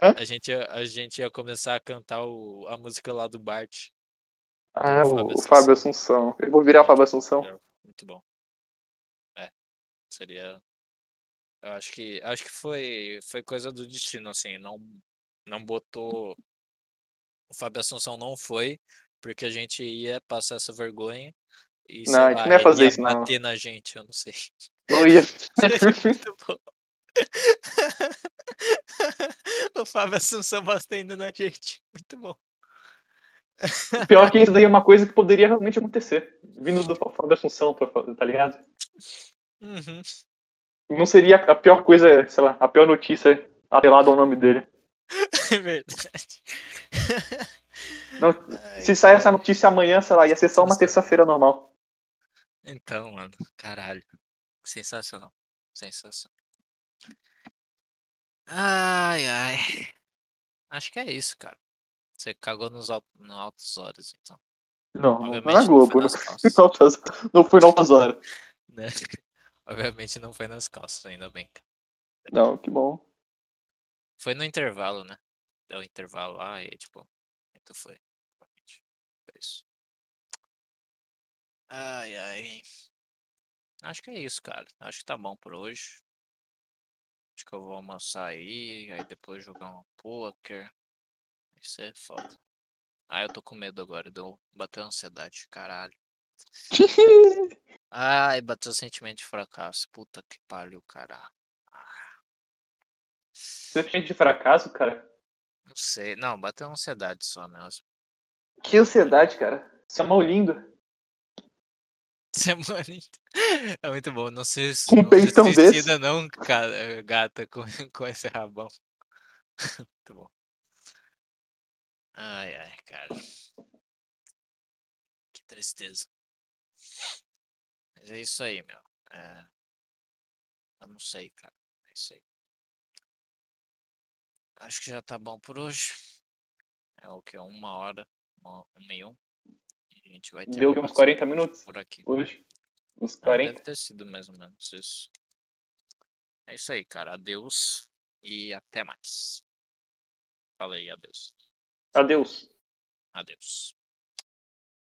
A 0.00 0.24
gente, 0.24 0.50
ia- 0.50 0.66
a 0.70 0.84
gente 0.84 1.18
ia 1.18 1.30
começar 1.30 1.74
a 1.74 1.80
cantar 1.80 2.24
o, 2.24 2.66
a 2.68 2.76
música 2.76 3.12
lá 3.12 3.26
do 3.26 3.38
Bart. 3.38 3.88
Ah, 4.74 5.04
Fábio 5.04 5.14
o, 5.14 5.26
o 5.26 5.30
Assunção. 5.32 5.48
Fábio 5.48 5.72
Assunção. 5.72 6.36
Eu 6.38 6.50
vou 6.50 6.62
virar 6.64 6.82
o 6.82 6.84
Fábio 6.86 7.02
Assunção. 7.04 7.42
Muito 7.84 8.06
bom. 8.06 8.22
É. 9.36 9.50
Seria. 10.12 10.60
Eu 11.62 11.72
acho 11.72 11.92
que. 11.92 12.20
Acho 12.22 12.44
que 12.44 12.50
foi, 12.50 13.20
foi 13.24 13.42
coisa 13.42 13.70
do 13.70 13.86
destino, 13.86 14.30
assim. 14.30 14.58
Não, 14.58 14.80
não 15.46 15.64
botou. 15.64 16.36
O 17.48 17.54
Fábio 17.54 17.80
Assunção 17.80 18.16
não 18.16 18.36
foi, 18.36 18.80
porque 19.20 19.44
a 19.44 19.50
gente 19.50 19.82
ia 19.82 20.20
passar 20.22 20.56
essa 20.56 20.72
vergonha. 20.72 21.34
E, 21.88 22.04
Não, 22.08 22.26
a 22.26 22.28
gente 22.28 22.38
lá, 22.38 22.46
não 22.46 22.52
ia 22.52 22.60
fazer 22.60 22.82
ia 22.82 22.88
isso, 22.88 23.00
não. 23.00 23.12
bater 23.12 23.40
na 23.40 23.56
gente, 23.56 23.96
eu 23.96 24.04
não 24.04 24.12
sei. 24.12 24.34
Não 24.88 25.06
ia. 25.06 25.22
Muito 26.04 26.36
bom. 26.46 26.56
o 29.80 29.86
Fábio 29.86 30.16
Assunção 30.16 30.62
batendo 30.62 31.16
na 31.16 31.32
gente. 31.32 31.82
Muito 31.92 32.16
bom. 32.16 32.36
Pior 34.06 34.30
que 34.30 34.38
isso 34.38 34.52
daí 34.52 34.64
é 34.64 34.68
uma 34.68 34.84
coisa 34.84 35.06
que 35.06 35.12
poderia 35.12 35.48
realmente 35.48 35.78
acontecer. 35.78 36.38
Vindo 36.42 36.84
do 36.84 36.94
Fábio 36.94 37.32
Assunção, 37.32 37.74
tá 37.74 38.24
ligado? 38.24 38.58
Uhum. 39.60 40.02
Não 40.90 41.06
seria 41.06 41.36
a 41.36 41.54
pior 41.54 41.84
coisa, 41.84 42.28
sei 42.28 42.42
lá, 42.44 42.56
a 42.58 42.66
pior 42.68 42.86
notícia 42.86 43.48
atrelada 43.70 44.10
ao 44.10 44.16
nome 44.16 44.36
dele. 44.36 44.66
É 45.52 45.58
verdade. 45.58 46.42
Não, 48.20 48.28
Ai, 48.30 48.80
Se 48.82 48.94
sair 48.94 49.16
essa 49.16 49.32
notícia 49.32 49.68
amanhã, 49.68 50.00
sei 50.00 50.14
lá, 50.14 50.26
ia 50.28 50.36
ser 50.36 50.48
só 50.48 50.62
uma 50.64 50.78
terça-feira 50.78 51.24
normal. 51.24 51.74
Então, 52.64 53.10
mano, 53.12 53.32
caralho. 53.56 54.02
Sensacional. 54.64 55.32
Sensacional. 55.74 56.36
Ai, 58.46 59.26
ai. 59.26 59.58
Acho 60.70 60.92
que 60.92 60.98
é 61.00 61.10
isso, 61.10 61.36
cara. 61.38 61.56
Você 62.16 62.34
cagou 62.34 62.70
nos 62.70 62.90
al- 62.90 63.04
no 63.18 63.32
altos 63.32 63.76
horas, 63.78 64.14
então. 64.20 64.38
Não, 64.94 65.18
não 65.20 65.28
Obviamente 65.30 65.42
foi 65.44 65.52
na 65.54 65.60
não 65.60 65.66
Globo. 65.66 66.00
Não 66.00 66.08
foi 66.38 66.50
altas- 66.64 67.02
não 67.32 67.44
foi 67.44 67.60
altas 67.64 67.90
horas. 67.90 68.16
Né? 68.68 68.86
Obviamente 69.70 70.18
não 70.18 70.32
foi 70.32 70.48
nas 70.48 70.66
calças, 70.66 71.06
ainda 71.06 71.30
bem. 71.30 71.48
Não, 72.32 72.58
que 72.58 72.68
bom. 72.68 72.98
Foi 74.18 74.34
no 74.34 74.42
intervalo, 74.42 75.04
né? 75.04 75.16
Deu 75.68 75.80
intervalo 75.80 76.38
lá 76.38 76.60
e, 76.60 76.70
tipo, 76.70 77.08
então 77.54 77.74
foi. 77.76 77.96
Foi 78.40 79.38
isso. 79.38 79.64
Ai, 81.68 82.16
ai. 82.16 82.62
Acho 83.82 84.02
que 84.02 84.10
é 84.10 84.18
isso, 84.18 84.42
cara. 84.42 84.66
Acho 84.80 84.98
que 84.98 85.04
tá 85.04 85.16
bom 85.16 85.36
por 85.36 85.54
hoje. 85.54 86.02
Acho 87.36 87.46
que 87.46 87.54
eu 87.54 87.62
vou 87.62 87.74
almoçar 87.74 88.26
aí, 88.26 88.90
aí 88.90 89.04
depois 89.04 89.44
jogar 89.44 89.70
um 89.70 89.84
poker. 89.96 90.68
Isso 91.62 91.80
é 91.80 91.94
foda. 91.94 92.36
Ah, 93.08 93.22
eu 93.22 93.32
tô 93.32 93.40
com 93.40 93.54
medo 93.54 93.80
agora, 93.80 94.10
deu 94.10 94.38
bateu 94.52 94.82
ansiedade, 94.82 95.46
caralho. 95.48 95.96
Ai, 97.90 98.40
bateu 98.40 98.72
sentimento 98.72 99.18
de 99.18 99.24
fracasso. 99.24 99.88
Puta 99.90 100.22
que 100.28 100.38
pariu. 100.46 100.82
Você 103.32 103.82
tinha 103.84 104.02
de 104.02 104.14
fracasso, 104.14 104.70
cara? 104.72 105.08
Não 105.64 105.74
sei. 105.74 106.14
Não, 106.14 106.40
bateu 106.40 106.70
ansiedade 106.70 107.24
só 107.24 107.48
mesmo. 107.48 107.84
Que 108.62 108.76
ansiedade, 108.76 109.38
cara. 109.38 109.68
Isso 109.88 110.02
é 110.02 110.04
mal 110.04 110.20
lindo. 110.20 110.54
Semana. 112.34 112.84
É 113.82 113.88
muito 113.90 114.12
bom. 114.12 114.30
Não 114.30 114.44
se, 114.44 114.72
Com 114.88 114.96
não 114.96 115.10
se 115.10 115.30
suicida 115.32 115.52
desse. 115.52 115.98
não, 115.98 116.28
cara, 116.28 117.02
gata, 117.02 117.46
com, 117.46 117.62
com 117.92 118.06
esse 118.06 118.28
rabão. 118.28 118.68
Muito 119.78 120.14
bom. 120.14 120.30
Ai, 122.14 122.54
ai, 122.54 122.76
cara. 122.84 123.08
Que 125.32 125.42
tristeza. 125.46 126.06
Mas 128.00 128.10
é 128.10 128.20
isso 128.20 128.42
aí, 128.42 128.62
meu. 128.62 128.80
É... 129.12 129.46
Eu 130.80 130.88
não 130.88 130.98
sei, 130.98 131.28
cara. 131.30 131.54
É 131.86 131.92
isso 131.92 132.14
aí. 132.14 132.22
Acho 134.56 134.80
que 134.82 134.90
já 134.90 135.02
tá 135.02 135.18
bom 135.18 135.38
por 135.38 135.58
hoje. 135.58 135.92
É 137.02 137.08
o 137.08 137.22
que? 137.22 137.36
Uma 137.38 137.76
hora, 137.76 138.06
uma, 138.38 138.66
uma 138.76 138.94
e 138.94 139.04
um. 139.04 139.16
A 140.04 140.08
gente 140.08 140.32
vai 140.32 140.44
Deu 140.46 140.72
terminar 140.72 140.82
uns 140.84 140.92
40 140.92 141.26
minutos 141.26 141.64
por 141.64 141.78
aqui. 141.78 142.02
hoje. 142.06 142.44
Uns 143.00 143.16
Ah, 143.16 143.20
40. 143.20 143.52
deve 143.52 143.64
ter 143.64 143.76
sido 143.76 144.04
mais 144.06 144.28
ou 144.28 144.36
menos 144.36 144.72
isso. 144.72 145.10
É 146.46 146.54
isso 146.54 146.72
aí, 146.72 146.84
cara. 146.84 147.14
Adeus 147.14 147.88
e 148.22 148.52
até 148.52 148.82
mais. 148.84 149.42
Falei, 150.58 150.90
adeus. 150.90 151.32
Adeus. 151.94 152.50
Adeus. 153.14 153.74